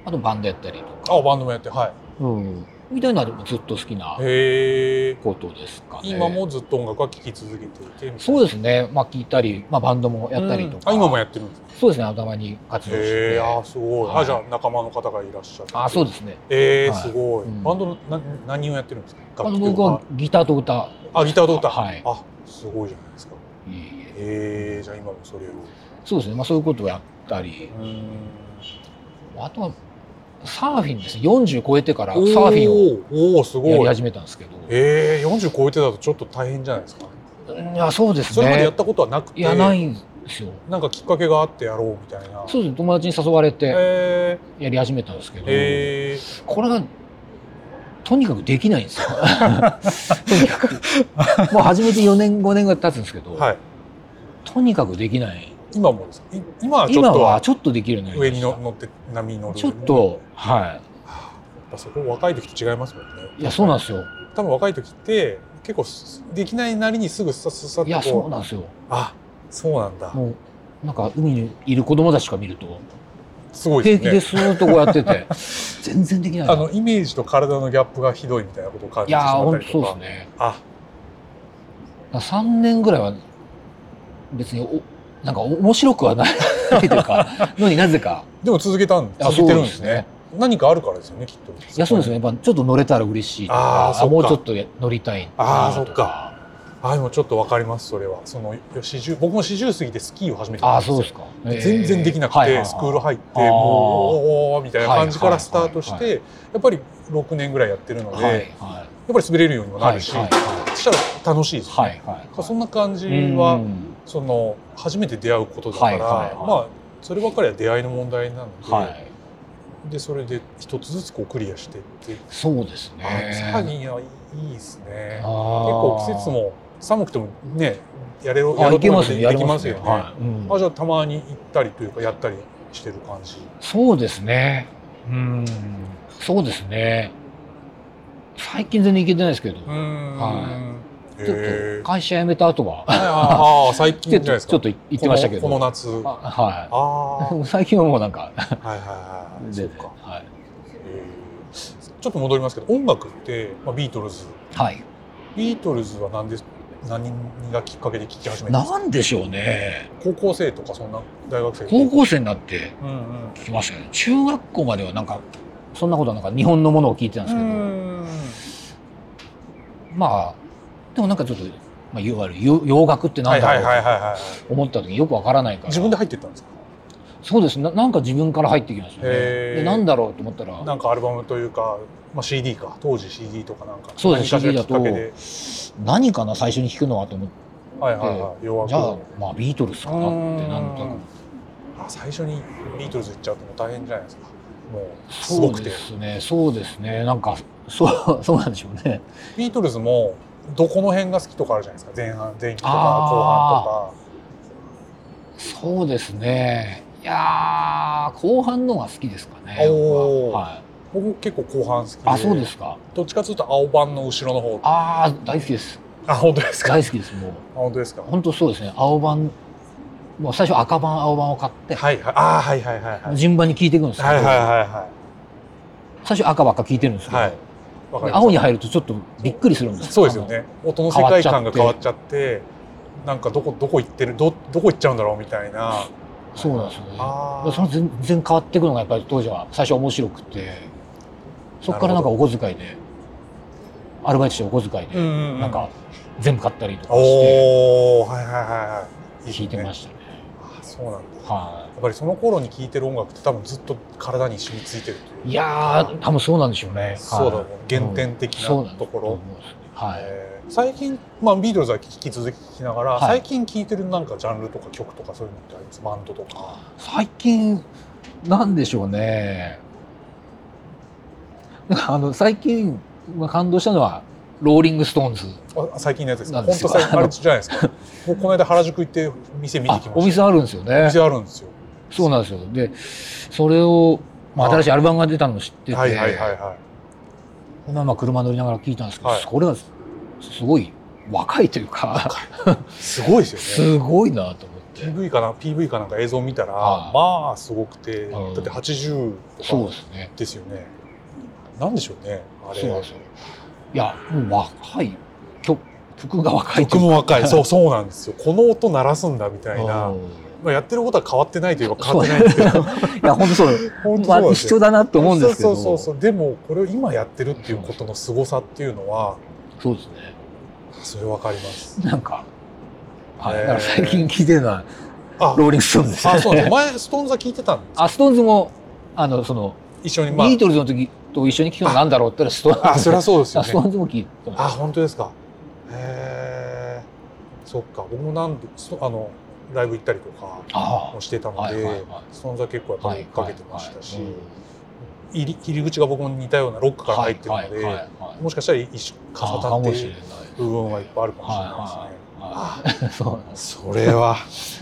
[0.04, 1.18] あとバンドやったりとか。
[1.18, 2.66] あバンドもやってはい、うん。
[2.90, 6.08] みたいなずっと好きなことですかね。
[6.08, 8.88] 今もずっと音楽は聴き続けていてそうですね。
[8.90, 10.90] まあ聞いたり、まあバンドもやったりとか。
[10.92, 10.96] うん。
[10.96, 12.14] あ今もやってるんですかそうですね。
[12.14, 13.38] たまに活動して。
[13.38, 14.16] あすごい、はい。
[14.22, 16.38] あじゃあ仲間の方がいらっしゃるあ、そうですね。
[16.48, 17.02] えー、はい。
[17.02, 17.62] すごい、うん。
[17.62, 19.44] バンドのな何をやってるんですか？
[19.44, 20.88] 僕はギターと歌。
[21.12, 21.68] あギターと歌。
[21.68, 22.02] はい。
[22.06, 22.22] あ
[22.58, 23.34] すごいじゃないですか
[23.68, 23.80] いえい
[24.16, 25.50] ええー、じゃあ今もそれを
[26.04, 26.34] そうですね。
[26.34, 27.70] まあそういうことをやったり。
[29.36, 29.72] あとは
[30.44, 31.22] サーフィンですね。
[31.22, 34.50] 40超えてからサーフィンをやり始めたんですけど。
[34.68, 37.06] えー、40超えてだとちょっと大変じゃないですか
[37.74, 38.34] いや、そうですね。
[38.34, 40.50] それまでやったことはなくていや、ないんですよ。
[40.68, 42.76] なんかきっかけがあってやろうみたいなそうですね。
[42.76, 45.46] 友達に誘われてえやり始めたんですけー、ど。
[45.48, 46.82] えー、これが
[48.08, 49.06] とにかくできないんですよ。
[50.26, 51.52] とにかく。
[51.52, 53.56] もう始めて4年5年が経つんですけど、はい
[54.46, 55.52] とにかくできない。
[55.74, 56.22] 今もです
[56.62, 60.80] 今はちょ今っとはちょっとできるようになりま上にの乗って波に乗るちょっとはやっ
[61.70, 63.42] ぱそこ若い時と違いますもんねい。
[63.42, 64.02] いやそうなんですよ。
[64.34, 68.62] 多分若い時って結構すできないなりにすぐさささっといやそうなんですよ。
[68.88, 69.12] あ
[69.50, 72.80] そうなんだもうなんか海にいる子供たちとか見ると
[73.58, 74.10] すごいですね。
[74.10, 75.26] 平気でスーッとこうやってて。
[75.82, 76.46] 全然できない。
[76.46, 76.52] な。
[76.52, 80.28] あのイメージと体のギャップがひどいみたいなことを感じてしいやーまっ本当そうたりとかですね。
[80.38, 80.54] あ。
[82.12, 83.12] 3年ぐらいは
[84.32, 84.80] 別にお
[85.26, 86.28] なんか面白くはない。
[86.70, 87.26] というか。
[87.58, 88.22] のになぜか。
[88.44, 89.82] でも続けたんあ続けてるんですね。
[89.82, 90.06] そうですね。
[90.38, 91.52] 何かあるからですよねきっと。
[91.52, 92.14] いやそうですね。
[92.14, 96.37] やっぱちょっと乗れたら嬉しいとかあもうちょっと乗りたいあーそっか
[96.80, 98.20] あでもちょっとわかりますそれは。
[98.24, 100.96] その四十僕も四十過ぎてスキーを始めてたんですよ。
[100.96, 106.20] ああそうですか、えー全然できなくて、スクール入ってもうおーおーみたいな感じからスタートして、
[106.52, 106.78] やっぱり
[107.10, 110.90] 6年ぐらいやってるので、はいやっはぱり滑れるようにもいなるし、そした
[111.30, 112.02] ら楽しいですよね、
[112.42, 113.76] そんな感じうはん。
[114.06, 116.66] その初めて出会うことだから、まあ
[117.02, 119.90] そればっかりは出会いの問題なので,、はい。
[119.90, 123.30] でそれで一つずつこうクリアしていって、そうですね。
[123.32, 123.94] さらにいや
[124.34, 125.16] いいですね。
[125.16, 127.76] 結構季節も寒くてもね
[128.22, 130.22] やれろあやろうと思でりまねきますすよね、はい。
[130.22, 130.46] うん。
[130.52, 132.36] あじゃあたまに行ったりというかやったり
[132.72, 133.36] してる感じ。
[133.60, 134.66] そうですね。
[135.08, 135.44] うん。
[136.18, 137.12] そうですね。
[138.36, 140.68] 最近全然行けてないですけど、は
[141.18, 142.84] へちょっーと会社辞めた後は。
[142.86, 145.42] ああ最近ちょっじゃないですかとちょっと行ってましたけど。
[145.42, 146.02] この夏。
[146.04, 147.44] ああはい。
[147.46, 148.20] 最近はもうなんか。
[148.20, 149.90] はいはいはい そうか。
[150.02, 150.24] はい、
[152.00, 154.26] ちょっと戻りますけど音楽って、まあ、ビートルズ。
[154.54, 154.82] はい、
[155.36, 156.44] ビートルズは何です
[156.86, 157.10] 何
[157.52, 159.90] がきっかけで聴き始めたなんでしょうね。
[160.02, 162.96] 高校生とかそんな大学生高校生になってうんうん。
[163.34, 163.88] 聞きましたね。
[163.90, 165.18] 中学校まではなんか
[165.74, 168.06] そんなことはなんか日本のものを聞いてたんですけど、うん
[169.96, 170.34] まあ
[170.94, 171.50] でもなんかちょっと、ま
[171.96, 174.16] あ、いわゆる洋洋楽ってなんだろう。
[174.46, 175.68] と思った時によくわからないから。
[175.68, 176.48] 自分で入ってったんですか？
[177.22, 177.58] そうです。
[177.58, 179.10] ななんか自分から入ってきましたね。
[179.10, 180.64] でなんだろうと思ったら。
[180.64, 181.78] なんかアルバムというか、
[182.14, 182.76] まあ、CD か。
[182.80, 183.90] 当時 CD とかなんか。
[183.96, 184.74] そうです CD だと
[185.84, 187.34] 何かな最初に聞くのはと思って。
[187.80, 188.44] はいはいはい。
[188.44, 190.98] 洋楽じゃあまあビートルズかなってなんとなく。
[191.80, 192.42] あ最初に
[192.78, 194.22] ビートルズ行っちゃうともう大変じゃないですか。
[194.72, 195.70] もうすごくて。
[195.70, 197.04] そうですねそうですね。
[197.04, 197.36] なんか
[197.68, 199.00] そう そうなんでしょうね。
[199.36, 200.14] ビートルズも
[200.56, 201.92] どこの辺が好きとかあるじゃないですか。
[201.96, 203.98] 前半前期とか後あ半
[205.38, 206.82] そうですね。
[207.02, 209.68] いやー後半のが好きですかね。
[209.70, 210.32] おー。
[210.32, 210.40] 僕は。
[210.40, 210.56] はい。
[210.56, 212.00] とか僕結構後半好きで。
[212.04, 212.76] あそうですか。
[212.94, 214.60] どっちかというと青版の後ろの方。
[214.62, 215.78] ああ大好きです。
[216.06, 216.74] あ本当ですか？
[216.74, 217.30] 大好きですもう。
[217.30, 218.02] あ本当ですか？
[218.02, 218.72] 本当そうですね。
[218.76, 219.30] 青版
[220.18, 222.12] もう最初赤版青版を買って、はいはい。
[222.16, 223.16] あーはいはいはいはい。
[223.16, 224.88] 順番に聞いていくんですけど、はいはいはいは
[226.04, 227.22] 最初赤ばっか聞いてるんですけど、い。
[227.22, 227.32] はい
[227.90, 230.44] 青に入るとちょっとびっくりするんですそうですよね。
[230.62, 232.42] 音の世界観が変わっちゃって
[233.06, 235.86] なんかどこどこ行ってるどどこ行っちゃうんだろうみたいな。
[236.34, 236.98] そうなんですよね。
[237.52, 240.68] その全然変わっていくのがやっぱり当時は最初面白くて
[241.60, 242.76] そこからなんかお小遣いで
[244.04, 244.98] アルバイトしてお小遣いで
[245.40, 245.68] なんか
[246.20, 248.88] 全部買ったりとかしておおはいはいはいは
[249.26, 249.30] い。
[249.30, 249.96] 聞いてまししたね。
[250.40, 250.98] たあそうなんだ。
[251.34, 256.94] はやっぱりその頃に聴いてる音楽って多分ずっと体に染みついてるといやー多分そうなんでしょうね。
[256.96, 259.08] そうだもんはい原点的なところ。
[259.08, 259.20] 思うん
[259.74, 260.00] はい。
[260.02, 263.00] えー最近、まあ、ビートルズは聴き続き聴きながら、はい。
[263.02, 265.82] 最近聴いてるなんかジャンルとか曲とかそういうのってあります？
[265.84, 266.56] バンドとか。
[266.78, 267.62] 最近
[268.26, 269.58] なんでしょうね
[271.88, 272.78] あの最近
[273.16, 274.02] まあ感動したのは
[274.40, 275.26] ローリング・ストーンズ。
[275.56, 276.42] あ最近のやつですか？
[276.42, 277.66] 本当最近あれじゃないですか？
[278.06, 280.00] もうこの間原宿行って店見てあきました。
[280.00, 280.82] お店あるんですよね。
[280.82, 281.48] お店あるんですよ。
[281.90, 282.38] そうなんですよ。
[282.52, 283.98] でそれを、
[284.36, 284.50] まあ、あ。
[284.52, 286.54] 新しいアルバムが出たのを知ってて、はいはいはいは
[287.68, 287.72] い。
[287.72, 289.22] まま車乗りながら聞いたんですけど、はい。
[289.24, 289.64] これがす
[290.44, 290.72] ごい
[291.10, 292.08] 若いというか。
[292.78, 293.72] すごいですよね。
[293.74, 296.94] すごいなと思って、PV かな？PV かなんか映像見たらはい。
[296.94, 298.04] まあすごくて。
[298.04, 298.34] うん。
[298.34, 300.10] だって80とかそうですね。
[300.16, 300.66] ですよね
[301.58, 302.60] なんでしょうねああれ。
[302.60, 302.96] そうなんですよ。
[303.74, 304.96] いやもう若い
[305.42, 305.60] 曲
[305.96, 307.22] 曲が若い曲も若い。
[307.22, 308.14] うそう そうなんですよ。
[308.22, 309.92] この音鳴らすんだみたいな、
[310.42, 312.30] まあ、やってることは変わってないといえば変わってないんで。
[312.30, 312.52] すけどい
[313.02, 313.48] や本当そう。
[313.84, 315.54] 本当まあ一緒だなと思うんですけど。
[315.54, 319.16] そうそうそうでもこれを今やってるっていうことの凄さっていうのは
[319.60, 319.92] そうですね。
[320.82, 321.80] それわかります。
[321.84, 322.22] なんか、
[323.18, 324.62] はい、へー最近聞いてるのは
[325.18, 325.34] あ。
[325.36, 328.50] ローリング・ストーンズですあそう前ストーンズは聞いてたんですあストーンズも
[328.94, 330.28] あのその一緒にまあ。
[330.28, 330.88] ビートルズの時
[331.22, 335.10] と一緒に聞くのなんだろうって言ったらストーンズあそりゃそうですよ あストーねンズも聞いあ本当ですか。
[335.70, 336.82] へえ
[337.44, 337.84] そっか。
[337.90, 338.36] 僕もなん
[338.80, 339.08] あの
[339.54, 341.84] ライブ行ったりとかあもしてたので、はいはいはい。
[342.12, 344.14] ストーンズは結構やっぱはいりかけてましたし、はいはい
[345.10, 347.74] 入り入り口が僕も似たようなロックから入ってるので、はいはいはい。
[347.74, 349.92] はいもしかしたら一緒あ重なってい
[350.36, 351.80] 部分はいっぱいあるかもしれないですね。
[352.20, 354.16] はいはい そうなんそれは。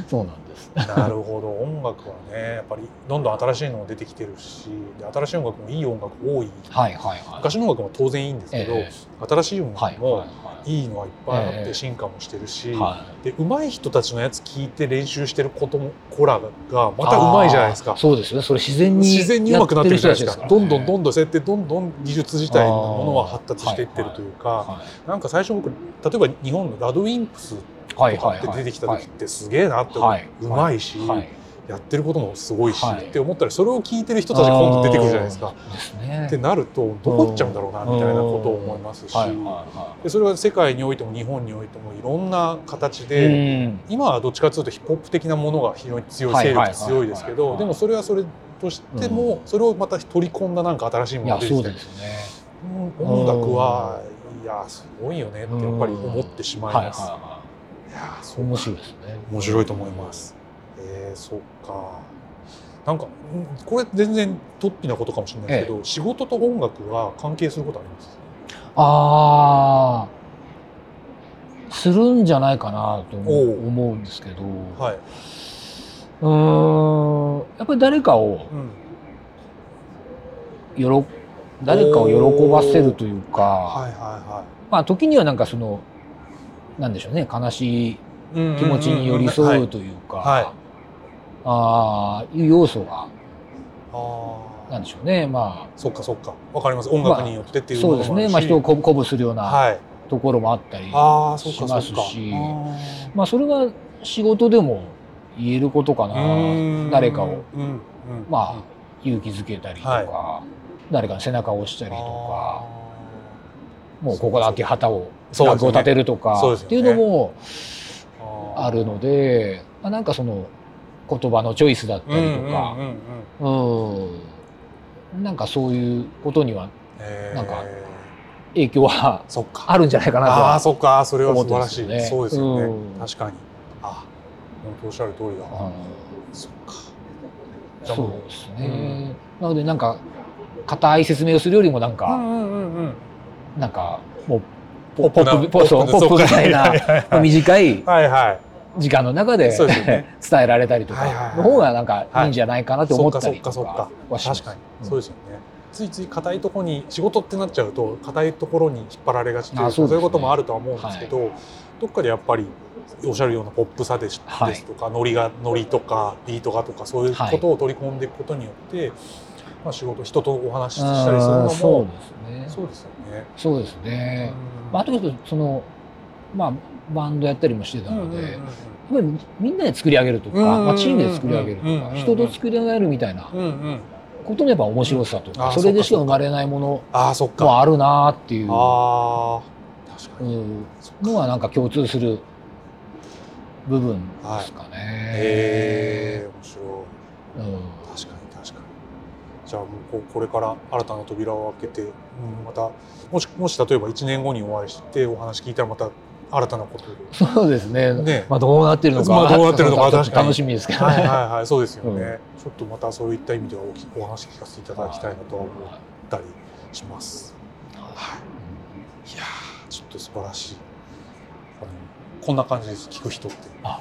[0.08, 0.28] そうなん
[0.76, 1.48] なるほど。
[1.58, 6.48] 音楽はねやっぱりどんどん新しいのも出てきてるしで新しい音楽もいい音楽多い。
[6.68, 7.36] はいはいはい。
[7.36, 8.90] 昔の音楽も当然いいんですけど、え
[9.28, 10.24] 新しい音はい楽もは
[10.66, 10.82] い。
[10.84, 11.64] いのはいっぱいあっええ。
[11.66, 17.96] て進化もしてるし、はで上手い人たちのやつ聞いて練習してることもコラがまた上手いじゃないですか。
[17.96, 18.42] そうですよね。
[18.42, 20.46] それ自然に自然に上手くなってるじゃないですか。
[20.46, 25.76] どんどんどんんどんそうやってどんどん技術自体のものは発達していってるというか、なんか最初僕例
[26.14, 27.54] えば日本のラドウィンプス
[27.96, 31.28] とかって出てきた時ってすげえなって思う、はい、うまいし、はい、
[31.68, 33.06] やってることもすごいし、はい。
[33.06, 35.54] って思ったらそれを聞いてる人たちが今度出てくるじゃないですか。
[36.26, 39.16] ってなるとどこ行っちゃうんだろうなみたいなことを思いますし、
[40.02, 43.80] でそれは世界においても日本においてもいろんな形いで、うん。
[43.88, 47.58] 今はどっちかというとヒップホップ的なものが非常に強い勢力強いですけどはい。
[47.58, 48.24] でもそれはそれ
[48.60, 51.74] としても、それをまた取り込んだなんか新しいものが出てきてね。
[51.74, 52.36] うん
[52.98, 54.00] 音楽は
[54.42, 57.02] いやすごいよねってやっぱり思ってしまいます。
[57.90, 58.96] いはやいそう面白いですね
[59.32, 60.34] 面白いと思います。
[60.78, 62.00] えー、そっか。
[62.86, 63.08] なんかん
[63.64, 68.18] これ全然突飛なことかもしれないですけど、仕事と音楽は関係することあります？
[68.76, 70.06] あ
[71.68, 74.42] あするんじゃないかなと思おうんですけど
[74.78, 74.98] はい。
[76.22, 78.46] うーんやっぱり誰かを
[80.76, 80.82] うん。
[80.82, 81.04] よろ
[81.64, 85.80] 誰かを喜ばせるというか、はいはまあ時にはなんかその
[86.78, 87.26] なんでしょうね。
[87.30, 87.98] 悲しい。
[88.34, 90.44] 気持ちに寄り添うというか、はい。
[91.44, 93.06] ああいう要素が
[93.92, 94.36] あ
[94.68, 94.72] あ。
[94.72, 95.26] なんでしょうね。
[95.26, 96.34] まそっかそっか。
[96.52, 96.88] わかります。
[96.90, 99.78] 音楽によってってあいうそうですね、まあ、人を鼓鼓舞するようなはい。
[100.08, 101.38] ところもあったり、しま。
[101.38, 102.32] すし。
[102.34, 102.76] あ
[103.14, 103.70] まあそれは
[104.02, 104.82] 仕事でも
[105.38, 106.90] 言えることかな。
[106.90, 107.26] 誰かを。
[107.26, 107.80] うんうん。
[108.30, 108.54] まあ
[109.02, 110.42] 勇気づけたりとか、は
[110.90, 112.02] 誰かの背中を押したりとか。
[112.02, 112.76] あ
[114.02, 115.56] もうここだけ旗をそうですよね。
[115.56, 118.58] フラッグを立てるとかっていうのもー。
[118.58, 120.46] あるので、まあ、なんかその
[121.08, 122.76] 言葉のチョイスだったりとか。
[125.22, 126.68] なんかそういうことには
[127.34, 127.64] なんか
[128.54, 129.22] 影響は
[129.66, 131.04] あるんじゃないかなとああはそっか。
[131.06, 132.00] それは素晴らしい、ね。
[132.00, 133.00] そうですよね、うん。
[133.00, 133.36] 確かに。
[133.82, 134.04] あ
[134.64, 135.72] 本当おっしゃる通りだ、うん。
[136.32, 136.72] そっか。
[137.84, 139.96] そうですね、なのでなんか
[140.66, 142.94] 硬い説明をするよりもなんか、うんうんうんうん。
[143.58, 144.42] なんかもう
[144.96, 147.84] ポップなポップみたいな短い
[148.78, 153.52] 時間の中で 伝えられたりとかの方がなんかいいんじゃないかなと思ったりとか。
[153.52, 154.88] そっかかはします確かに、うん。
[154.88, 155.38] そうですよね。
[155.72, 161.30] ついつい硬いところに仕事ってなっちゃうと硬いところに引っ張られがちというかあそういうこともあるとは思うんですけど、
[161.80, 162.46] どっかでやっぱり
[163.04, 164.20] おっしゃるようなポップさです
[164.64, 168.92] とかノリがノリとかビートがとかそういうことを取り込んでいくことによって、
[169.66, 172.46] まあ、仕事人とお話ししたりするのもそうですね。
[172.48, 173.24] そうですよね。
[173.36, 174.32] そうですね、
[174.66, 174.72] うん。
[174.72, 174.92] まあ、あと
[175.24, 175.60] その
[176.36, 176.52] まあ
[176.94, 178.40] バンドやったりもしてたので、やっ
[178.92, 183.28] ぱりみんなで作り上げるとか、まあ、チームで作り上げるとか、人と作り上げるみたいな
[184.24, 186.80] ことのやっぱ面白さとか、それでしか生まれないもの。
[187.44, 189.42] もあるなっていうのは
[191.26, 192.20] なんか共通する
[193.66, 194.00] 部分で
[194.44, 194.68] すかね。
[194.76, 196.64] へえ面白い。
[197.38, 197.85] うん
[199.46, 201.90] じゃあもうここれから新たな扉を開けて、うん、
[202.44, 202.70] また
[203.12, 205.90] もしもし例えば1年後にお会いしてお話聞いたらまた
[206.30, 206.84] 新たなこと
[207.26, 207.94] をそうですね。
[208.02, 208.26] ね。
[208.28, 210.24] まあどうなってるのか、まあどうなってるのか 確かに。
[210.24, 210.86] 楽しみですけどね。
[210.86, 212.42] はいはいはいそうですよね、うん。
[212.42, 215.52] ちょっとまたそういった意味ではおきお話聞かせていただきたいなとは思っ
[216.10, 216.24] たり
[216.72, 217.34] します、
[217.74, 218.18] は
[219.06, 220.56] い、いやーちょっと素晴らしい。
[222.26, 222.88] こんな感じです。
[222.88, 223.36] 聞く人って。
[223.62, 223.80] あ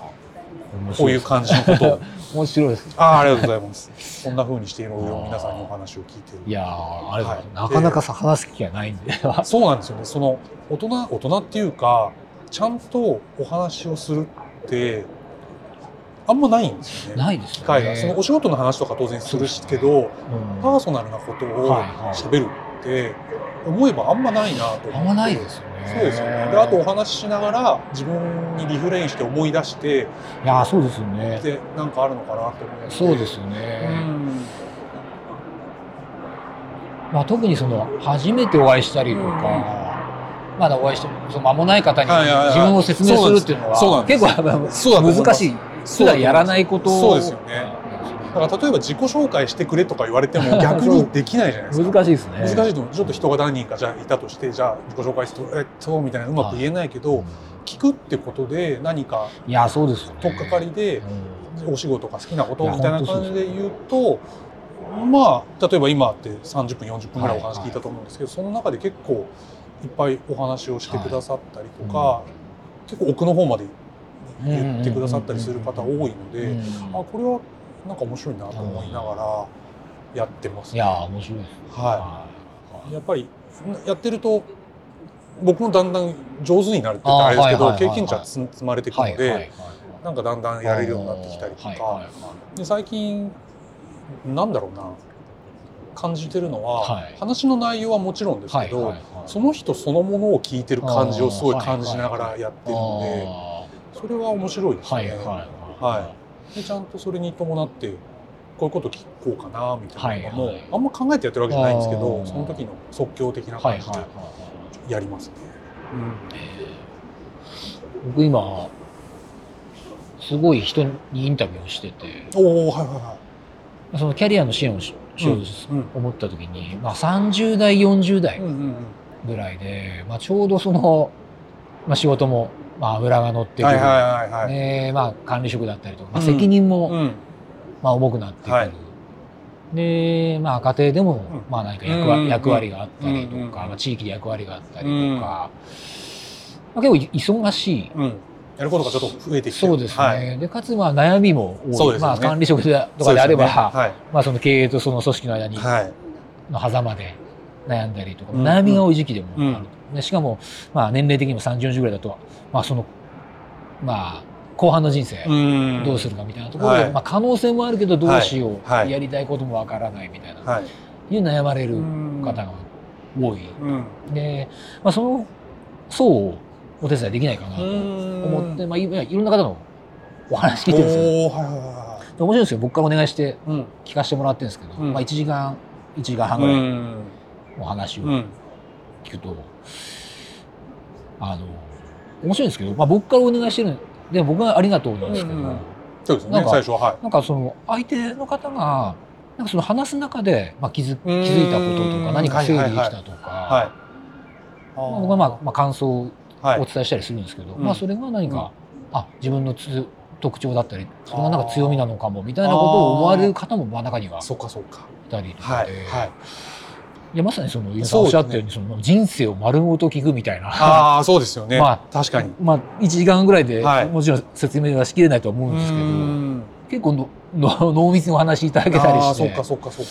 [0.97, 1.99] こういう感じのことを
[2.35, 2.95] 面白いです。
[2.97, 9.13] あーありがとうございますこんな風にしていろいろ皆さんにお話を聞いてるいやーあれだ、はいなかなかさ話す機会ないんで。
[9.43, 10.05] そうなんですよね。
[10.05, 10.37] その
[10.69, 12.11] 大人大人っていうか
[12.49, 12.99] ちゃんと
[13.39, 14.27] お話をする
[14.65, 15.05] って
[16.27, 17.23] あんまないんですよね。
[17.23, 17.61] ないですよね。
[17.61, 20.07] 機会がそのお仕事の話とか当然するしけど、うん
[20.61, 22.47] パーソナルなことをはいはい喋るっ
[22.81, 23.13] って
[23.65, 24.95] 思えばあんまないなと。
[24.95, 25.75] あんまないですよね。
[25.87, 26.47] そうですよね。
[26.51, 30.07] であとお話ししながら自分にリフレインして思い出して
[30.43, 31.39] いやそうですよね。
[31.41, 34.29] でなんかあるのかなって思うのでそうですようね、ん。
[37.13, 40.59] まあ、特にその初めてお会いしたりとか、うん。
[40.59, 45.57] まだお会いしてその間もない方に自分を説明するっていうのは結構難しい。
[45.85, 47.63] 普段やらないことそうですよね
[48.39, 51.91] だから例えば自己紹介してくれとか言われても 逆にできないじゃないですか。
[51.91, 52.33] 難しいですね。
[52.39, 57.23] 難しいとちょっと人が何人かじゃあいたとしてじゃあ自己紹介するとえっとみたいなうまく言えないけど、
[57.65, 60.19] 聞くってことで何かいやそうですよね。
[60.21, 61.35] 取っかかりでうん。
[61.73, 64.19] お仕事か好きなことみたいな感じで言うと
[65.09, 69.25] まあ例えば今って30分40分ぐらいお話聞いたと思うんですけど、その中で結構
[69.83, 72.21] いっぱいお話をしてくださったりとか、
[72.87, 73.65] 結構奥の方まで
[74.45, 76.61] 言ってくださったりする方多いので、うん。
[76.93, 77.39] あこれは
[77.87, 79.47] なんか面白いなと思いながら
[80.15, 82.25] やってます、いや面白いですは
[82.89, 82.93] い。
[82.93, 83.27] やっぱり
[83.85, 84.43] やってると
[85.43, 89.51] 僕もだんだん上手になるって言ったらあれですけど経験値は積積まれていくので、
[90.03, 92.09] なんかだんだんやれるようになってきたりとか、
[92.63, 93.31] 最近
[94.25, 94.91] なんだろうな
[95.93, 97.15] 感じてるのは、はい。
[97.19, 99.01] 話の内容はもちろんですけど、はいはいはい。
[99.27, 105.01] その人そのものを聞いてる感じをすごい感じながらやってるので、あそれは面白いですね。
[105.01, 105.17] ーはいはい
[105.81, 106.15] は
[106.53, 107.89] でちゃんとそれに伴って
[108.57, 110.63] こういうこと聞こうかなみたいなのも、はいはい。
[110.71, 114.05] あんま考えてやってるわけじゃないんですけあどーその時の即興的な感じはいはいは
[114.85, 115.33] いでやりますね。
[118.05, 118.67] 僕今
[120.19, 122.05] すごい人にインタビューをしてて
[122.35, 123.17] おおはいは
[123.97, 125.77] そのキャリアの支援をししようとうん。
[125.79, 125.85] うん。
[125.95, 128.21] 思った時に、まあ、30代40いはい。
[128.21, 128.75] 代うんうんうん。
[129.27, 131.09] ぐらいで、まあ、ちょうどその、
[131.87, 134.53] まあ、仕事も、まあ、油が乗ってくる、はいはいはいはい。
[134.53, 136.25] でまあ、管理職だったりとか、まあ、うん。
[136.25, 137.11] 責任も、うん。
[137.81, 138.71] まあ、重くなってくる、はい。
[139.73, 141.41] で、まあ、家庭でも、うん。
[141.49, 145.49] まあ、何か役う役割があったりとか、まあ、地域で役割があったりとか、
[146.75, 147.91] まあ、結構忙しい。
[147.95, 148.13] うん。
[148.57, 150.39] やることがちょっと増えてきてそうですね、はい。
[150.39, 152.13] でかつまあ悩みも多い、そうですよね。
[152.13, 153.93] まあ、管理職でとかであれば、そうですよね。
[154.13, 155.83] まあ、その経営とその組織の間にはい。
[155.83, 155.93] はい。
[156.51, 157.15] の狭間で
[157.67, 158.47] 悩んだりとか、うん。
[158.47, 160.37] 悩みが多い時期でもある、うんでしかも、
[160.73, 162.17] まあ、年齢的にも30、40ぐらいだと、
[162.51, 162.85] まあその
[163.83, 164.23] まあ、
[164.57, 165.33] 後半の人生う
[165.81, 170.65] んどうするかみたいなところで、はいまあ、可能性もあるけどどうしよう、はいはいやりたいこともわからないみたいな、はい。
[171.13, 172.51] いう悩まれるうん方が
[173.19, 173.39] 多い。
[173.61, 174.13] うん。
[174.13, 174.47] で、
[174.83, 175.27] まあ、その
[175.89, 176.37] 層を
[176.81, 179.57] お手伝いできないかなと思思って、まあ、いいろんな方の
[180.29, 181.03] お話聞いてるんですよ。
[181.03, 181.85] はいはいは
[182.17, 183.37] で面白いんですよ僕からお願いして。
[183.83, 185.55] 聞かせてもらってるんですけど、うんまあ、1時間
[185.97, 186.95] 1時間半うぐらいん。
[187.59, 188.25] お話をうん。
[189.03, 189.35] 聞くと、
[191.19, 191.45] あの
[192.23, 193.77] 面白いんですけど、まあ、僕からお願いしてる
[194.11, 195.57] で僕はありがとうなんですけど、うんうん
[196.05, 196.97] そうですねなんか最初ははい。
[197.01, 198.95] なんかその相手の方が
[199.37, 203.85] なんかその話す中で、まあ、気づ気づいたこととうんか何か整理できたとか、はい。
[204.77, 206.11] まあ僕はまあ、まあ、感想を
[206.43, 208.51] はいお伝えしたりするんですけど、うんまあ、それが何か、
[208.91, 209.87] あ自分のつ
[210.21, 214.85] 特徴だったりそれがなんか強みなのかもみたいなことを思われる方もまあ中にはそっかそっか。
[215.07, 216.07] いたりとはいかで、はい。
[216.07, 216.11] い
[217.15, 220.47] やまさにその皆さんそうですねおっしゃったようにその人生を丸ごと聞くみたいな。
[220.49, 221.59] ああそうですよね。
[221.59, 222.31] まあ確かに。
[222.41, 229.85] まあ、1時間ぐらいで、はいもちろん説明はしきれないとは思うんですけどうん結構のの濃密にお話しいただけたりしてああそっかそっかそっ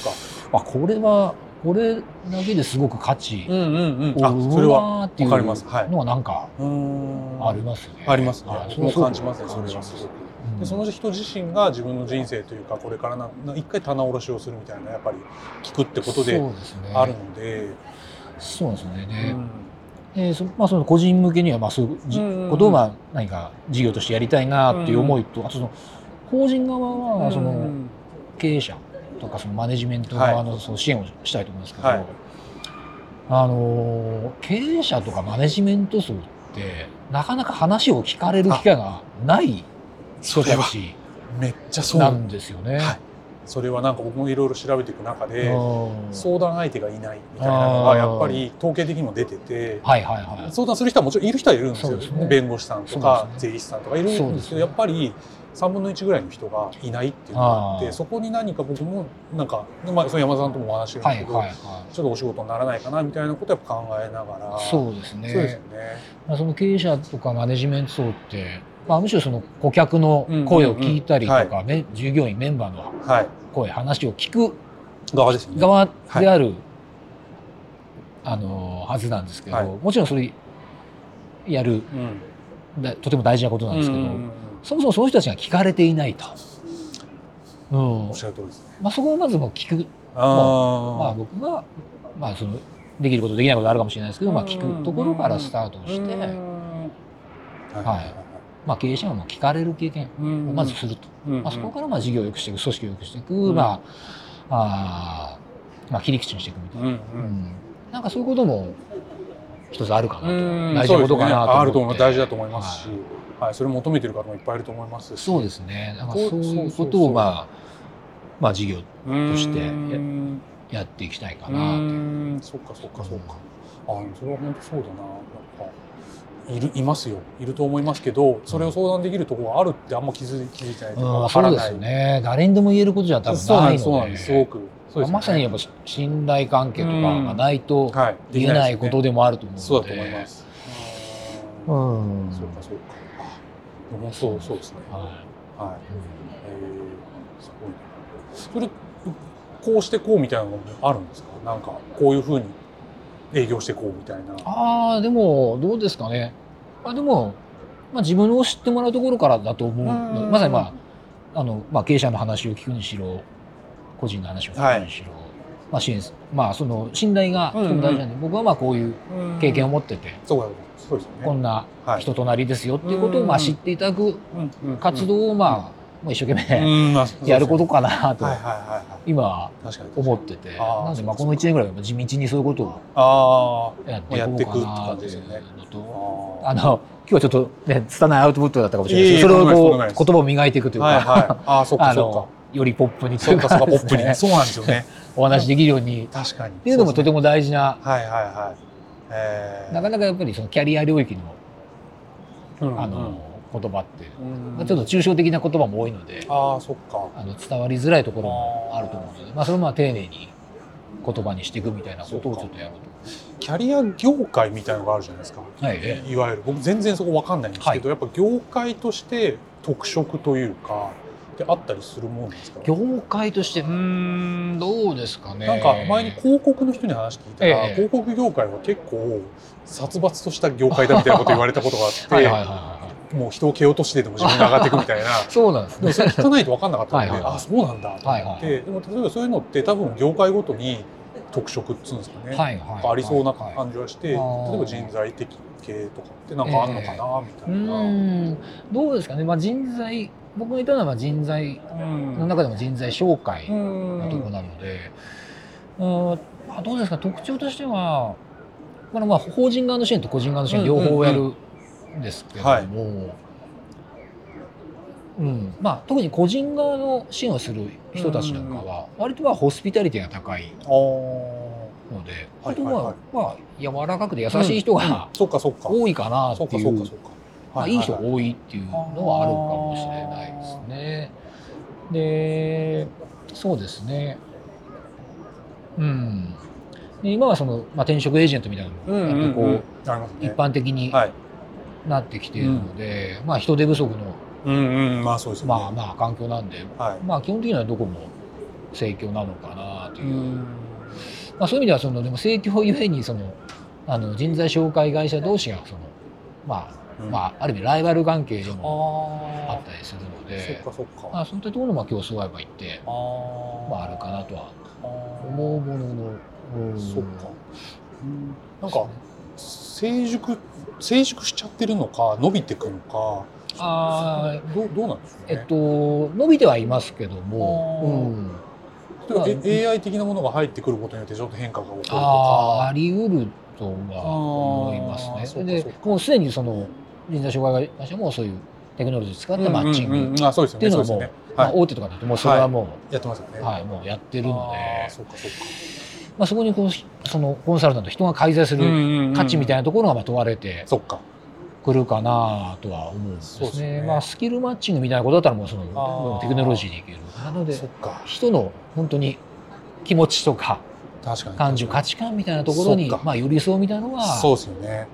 [0.52, 0.58] か。
[0.58, 2.02] あこれはこれだ
[2.44, 4.24] けですごく価値うんうんうん。
[4.24, 8.04] あを生むそれはなっていうわかりますはいのはなんかうんありますね。
[8.06, 8.74] ありますねはい。
[8.76, 10.23] 僕も感じますねそれはすごく。
[10.54, 10.60] うん。
[10.60, 15.18] でその人自身が自分の人生というかこれからなな一回棚卸しをするみたいなやっぱり
[15.62, 16.40] 聞くってことで
[16.94, 17.70] あるので。
[18.38, 19.06] そうですよね。
[19.32, 19.48] うん。
[20.14, 25.70] で、でそまあ、その個人向けにはまあそういうことをまあ何か事業としてやりたいなっていう思いと、あとその
[26.30, 27.88] 法人側はそのうん
[28.38, 28.76] 経営者
[29.20, 32.04] とかそのマネジメント側のその支援をしたいと思うんですけど、はい。
[33.30, 36.16] あの経営者とかマネジメント層っ
[36.54, 39.64] てなかなか話を聞かれる機会がない人
[40.24, 40.64] それは。
[41.38, 42.00] めっちゃそう。
[42.00, 42.78] なんですよね。
[42.78, 42.98] はい。
[43.46, 50.52] それはなんか僕もいろいろ調べていく中でうん相談相手がいないみたいなのがやっぱり統計的にも出ててはいはいはい。
[50.52, 51.96] 相談する人はもちろんいる人はいるんですよ。
[51.98, 52.26] ね。
[52.26, 54.66] 弁護士さんとか税理士さんとかいるんですけどね。
[54.66, 55.12] やっぱり
[55.54, 59.06] 3分の1ぐらいの人がいないっていうのがあってそこに何か僕も
[59.36, 64.58] なんか、まあ、その山田さんともお話ししたんですけど、はいはいはちょっとお仕事にならないかなみたいなことを考えながら。
[64.60, 64.68] い。
[64.68, 65.28] そうですね。
[65.28, 65.66] そうですよね。
[66.26, 73.26] まあ、その経営者とかマネジメント層って、まあ、むしろその顧客の声を聞いたりとか、うんうんうんね従業員メンバーのはい。
[73.52, 74.54] 声話を聞く
[75.14, 75.60] 側ですよね。
[75.60, 76.54] 側である、
[78.24, 79.66] あのはずなんですけど、はい。
[79.66, 80.32] もちろんそれ
[81.46, 81.74] やる
[82.76, 82.82] うん。
[82.82, 84.30] だとても大事なことなんですけど、うんうんうん。
[84.62, 86.24] そもそもその人たちが聞かれていないと、
[87.70, 88.08] うん。
[88.08, 88.76] おっしゃる通りですね。
[88.82, 91.64] まあ、そこをまずもう聞く、あまあ、僕が、
[92.18, 92.58] まあ、その
[93.00, 97.84] できることできないことあるかもしれないですけど、まあ、聞くところからスタートして、はい。
[97.84, 98.23] はい
[98.66, 103.80] まあ、経営者はもう聞かれる経験をまずすると、まあ、そこからまあ事業を良くしていく組織を良くしていく、ま
[104.48, 105.38] ああ
[105.90, 107.54] まあ、切り口にしていくみたいな、うん
[107.94, 108.74] なんかそういうことも
[109.70, 110.74] 一つあるかなと。
[110.74, 112.88] 大事なことかなと思って、あると思大事だと思いますし、
[113.38, 115.94] はい、それを求めてる方もいっぱいいると思いますそうですね。
[115.96, 117.48] なんかそういうことをまあ
[118.40, 118.82] まあ事業と
[119.36, 119.72] して
[120.74, 123.36] やっていきたいかなとそっかそっかそっか、
[123.86, 124.94] あそれは本当そうだな
[126.48, 134.60] いるいますよいると思いますけどそれを相談できるところがあるってあんま気づ気づいてないとか分からない、うん、そうですね誰にでも言えることじゃ多分ないのでそうなんですすごく
[134.94, 137.92] ね、まさにやっぱ信頼関係とかがないと
[138.30, 140.46] 言えないことでもあると思うので、そうだと思います。
[141.66, 142.84] うん、そうかそうか。
[144.08, 144.78] あ、そうそうですね。
[144.92, 145.02] はい。
[145.02, 145.76] はい。
[146.46, 147.50] えー、す
[148.54, 148.68] ごい。
[148.68, 148.70] それ
[149.64, 151.28] こうしてこうみたいなのもあるんですか？
[151.44, 152.44] なんかこういうふうに
[153.34, 154.34] 営業してこうみたいな。
[154.44, 156.32] ああでもどうですかね。
[156.84, 157.34] あでも
[157.92, 159.86] まあ自分を知ってもらうところからだと思う。
[160.30, 160.72] まさにま
[161.34, 163.22] ああのまあ経営者の話を聞くにしろ。
[163.96, 165.22] 個人の話を聞くにしろ、はい、
[165.70, 166.02] まあ支援
[166.34, 168.94] まあその信頼がとても大事なんで、うんうん、僕はまあこういう
[169.40, 171.64] 経験を持ってて、うん、そうそうですね、こんな
[172.00, 174.18] 人となりですよっていうことをまあ知っていただく
[174.80, 175.73] 活動をまあ
[176.04, 176.96] もう一生懸命
[177.26, 178.26] やることかなと
[179.06, 179.50] 今
[179.96, 180.50] 思ってて。
[180.58, 191.64] なのでまあこの1年ぐらいは地道にそういうことをやっていこうかなというのとあの今日はちょっとね拙いアウトプットだったかもしれないですけどそれをこう言葉を磨いていくというかあ
[192.54, 194.86] よりポップにそうかそうかポップにそうなんですよね。
[195.16, 196.08] お話できるように。
[196.12, 196.54] 確かに。
[196.54, 197.78] っていうのもとても大事な、
[199.72, 201.16] なかなかやっぱりそのキャリア領域
[202.60, 203.14] の、あの
[203.60, 204.04] 言葉って、
[204.58, 204.62] う。
[204.62, 207.06] ん、ちょっと抽象的な言葉も多いのであそっか。
[207.16, 210.28] あの伝わりづらいところもあると思うのでまあ、それもまあ丁寧に
[211.06, 212.94] 言葉にしていくみたいなことをちょっとやろうと。
[213.38, 216.42] キャリア業界みたいのがあるじゃないですか、はい、いわゆる。
[216.46, 220.90] 僕全然そこ分かんないんですけど、はい、やっぱ業界として特色というか
[221.34, 222.60] ってあったりするもんですか？
[222.64, 222.76] 業
[223.08, 225.46] 界としてうんどうですかね。
[225.46, 229.20] なんか前に広告の人に話聞いたら、ええ、広告業界は結構
[229.66, 232.73] 殺伐とした業界だみたいなこと言われたことがあって
[233.14, 235.10] もう人を蹴落としてでも自分が上がっていくみたいな。
[235.28, 235.92] そうなんですね。
[235.92, 240.84] それ聞かないと分かんなかったのではい、あそうなんだと思って、はいはい、でも例えばそういうのって多分業界ごとに
[241.32, 245.28] 特色っつうんですかね、はいはい、ありそうな感じはして、例えば人材的
[245.62, 248.36] 系とかってなんかあるのかな、みたいな、えー、
[248.72, 251.60] どうですかね、まあ、人材僕がいたのは人材
[252.18, 254.90] の中でも人材紹介のところなので、
[255.78, 255.82] う
[256.60, 256.98] ん、どうですか。
[256.98, 258.16] 特徴としては、
[258.92, 261.32] まあ、まあ法人側の支援と個人側の支援両方やる
[261.98, 263.14] んですけども、
[265.18, 265.54] うん。
[265.60, 276.90] まあ、特に個人側の支援をする人たちなんかは割とまあホスピタリティが高いのであとまあ、まあ柔らかくて優しい人が多いかなっていう。
[277.54, 281.10] まあ、いい人が多いっていうのはあるかもしれないですね。
[281.92, 282.88] で
[283.32, 284.18] そうですね。
[285.78, 286.34] うん。
[287.02, 289.62] で今はその、まあ、転職エージェントみたいなのが、うん、こう、
[290.20, 290.92] 一般的に
[291.88, 294.14] なってきているので、まあ、人手不足の、
[294.44, 294.54] うん
[294.98, 298.08] うんまあそうですね、まあまあ環境なんで、はい、まあ基本的にはどこも
[298.74, 300.36] 盛況なのかなという、
[301.38, 303.32] まあ、そういう意味ではそのでも盛況ゆえにその
[303.86, 305.78] あの人材紹介会社同士がその
[306.46, 312.92] まあまあ、ある意味ライバル関係でもあったりするのでそっかそっか、まあ、そういったところも競争はやっぱいってま
[313.78, 314.50] あ、あるかなとは
[315.26, 316.12] 思うものの、
[316.56, 317.30] うん、そっか、
[318.02, 318.86] うん、なんか
[319.36, 320.38] 成熟
[320.80, 323.24] 成熟しちゃってるのか伸びていくのか。
[323.56, 325.54] あどどうなんでしょう、ね、えっと
[326.16, 328.26] 伸びてはいますけども、
[329.08, 331.96] うん、AI 的なものが入ってくることによってちょっと変化が起こるとか。
[331.96, 335.44] ああり得るとは思いますね。
[335.44, 336.66] でもうすでにその
[337.08, 338.32] 人材障害会社もそういう
[338.76, 344.90] テクノロジー使ったマッチングっていうのはもうまあ、大手とかだともうそれはもう、やってますよね、はい、もうやってるので。
[344.90, 345.36] そうかそうか、
[346.18, 350.64] まあ、そこにこうそのコンサルタント人が介在する価値みたいなところがまあ問われて
[351.64, 353.82] くるかなとは思うんですね。
[353.82, 356.98] まあ、スキルマッチングみたいなことだったらもうそのテクノロジーでいける。
[357.24, 357.54] なので
[358.04, 359.18] 人の本当に
[359.82, 360.58] 気持ちとか
[361.36, 364.86] 感情価値観みたいなところにまあ寄り添うみたいなのはそうですよね。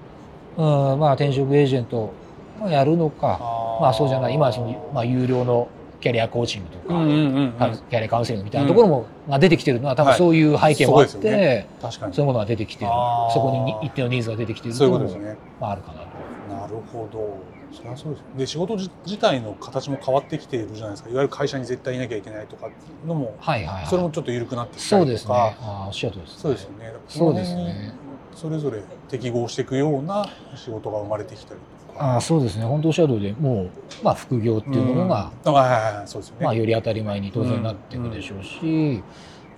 [0.57, 0.65] うん
[0.99, 2.13] まあ、転職エージェント
[2.61, 3.39] がやるのか。
[3.81, 4.35] まあ、そうじゃない。
[4.35, 5.69] 今はその、まあ、有料の
[6.01, 12.91] キャリアコーチングとか、うんうんうん、キャリアカウンセリングみたいなところも、が出てきてるのは多分そういう背景もあって、はいね、そういうものが出てきてる。
[13.33, 16.55] そこに一定のニーズが出てきてるということも、ね、まあ、あるかなと。
[16.55, 17.39] なるほど。
[17.73, 21.11] そりゃそうですで仕事自体の形も変わってきているじゃないですか。
[21.11, 22.69] いわゆる会社に絶対いなきゃいけないとか
[23.07, 25.13] のも、はいはい、はい、それもちょっと緩くなってきたそうりとか。
[25.13, 25.35] ですね。
[25.61, 26.93] あおっしゃるとりです、ね、そうですよね。
[27.09, 27.95] そうですね。
[28.35, 30.27] それぞれ適合していくような
[30.57, 32.65] 仕事が生まれてきたりとかあそうですね。
[32.65, 33.71] 本当おっしゃる通りでもう、
[34.03, 39.05] まあ、副業っていうものが、うん、はいはいはいそうですよね、まあ、より当たり前に当然なっていくでしょうし、うん。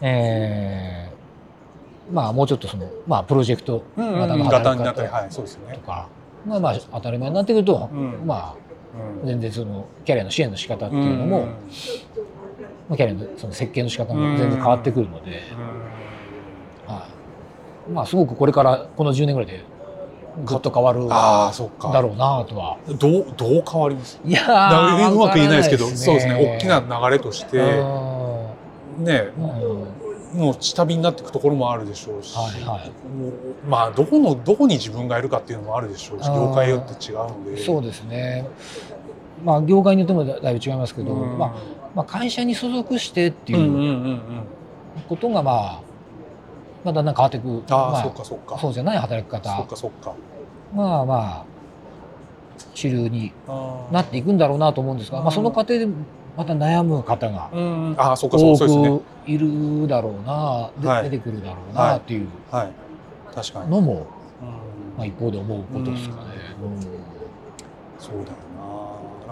[0.00, 4.92] えー、まあもうちょっとその、まあ、プロジェクト型の働き方
[5.74, 6.08] とか、
[6.44, 7.88] まあ、まあ当たり前になってくると、
[8.26, 8.62] まあ
[9.24, 15.42] 全然そのキャリアの支援の仕方っていうのも、まあ、キャリアのその設計の仕方も全然変わってくるので、
[16.86, 17.06] は
[17.88, 17.90] い。
[17.92, 19.64] まあ、すごくこれからこの10年ぐらいで
[20.44, 21.52] ぐっと変わるだ
[22.00, 22.78] ろうなとは。
[22.98, 24.18] どうどう変わります？
[24.24, 26.56] いやうまく言えないですけど、そうですね。
[26.56, 27.58] 大きな流れとして
[28.98, 29.30] ね、
[30.34, 33.32] うん、もう下火になっていくところもあるでしょうし、はいはい、もう
[33.68, 37.62] まあどこのどこに自分がいるかっていうのもあるでしょうし業界によって違うんで。
[37.62, 38.46] そうですね。
[39.44, 41.54] まあ業界によってもだいぶ違いますけど、うん、まあ、
[41.94, 44.20] まあ会社に所属してっていう
[45.08, 45.91] ことがまあ
[46.84, 48.58] まあだんだん変わっていくあ、まあ、そうかそうか。
[48.58, 49.56] そうじゃない働き方。
[49.56, 50.12] そうかそうか。
[50.74, 51.44] まあまあ
[52.74, 53.32] 主流に
[53.90, 55.86] なっていくんだろうなと思うんですが、まあ、その過程で
[56.36, 60.70] また悩む方が多くいるだろうな、
[61.02, 62.28] 出てくるだろうなっていう
[63.68, 64.06] のも、
[64.96, 66.22] まあ、一方で思うことですかね。
[67.98, 68.32] そうだよな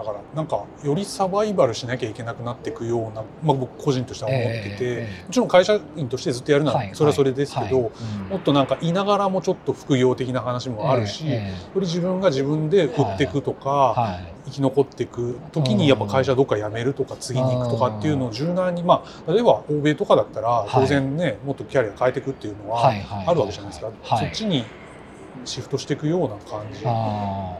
[0.01, 7.91] だからなんかよりサバイバルしなきゃいけなくなっていくような、まあ、僕個人としては思ってて、もちろん会社員としてずっとやるのはそれはそれですけど、
[8.29, 11.31] もっとなんかいながらもちょっと副業的な話もあるし、よ
[11.75, 22.91] り自分が自分で売っていくとか、生き残っていく時にやっぱ会社どっか辞めるとか次に行くとかっていうのを柔軟にまあ例えば欧米とかだったら当然ね、もっとキャリア変えていくっていうのは
[23.27, 23.91] あるわけじゃないですか。
[24.17, 24.65] そっちに
[25.45, 26.81] シフトしていくような感じ。
[26.85, 27.57] あ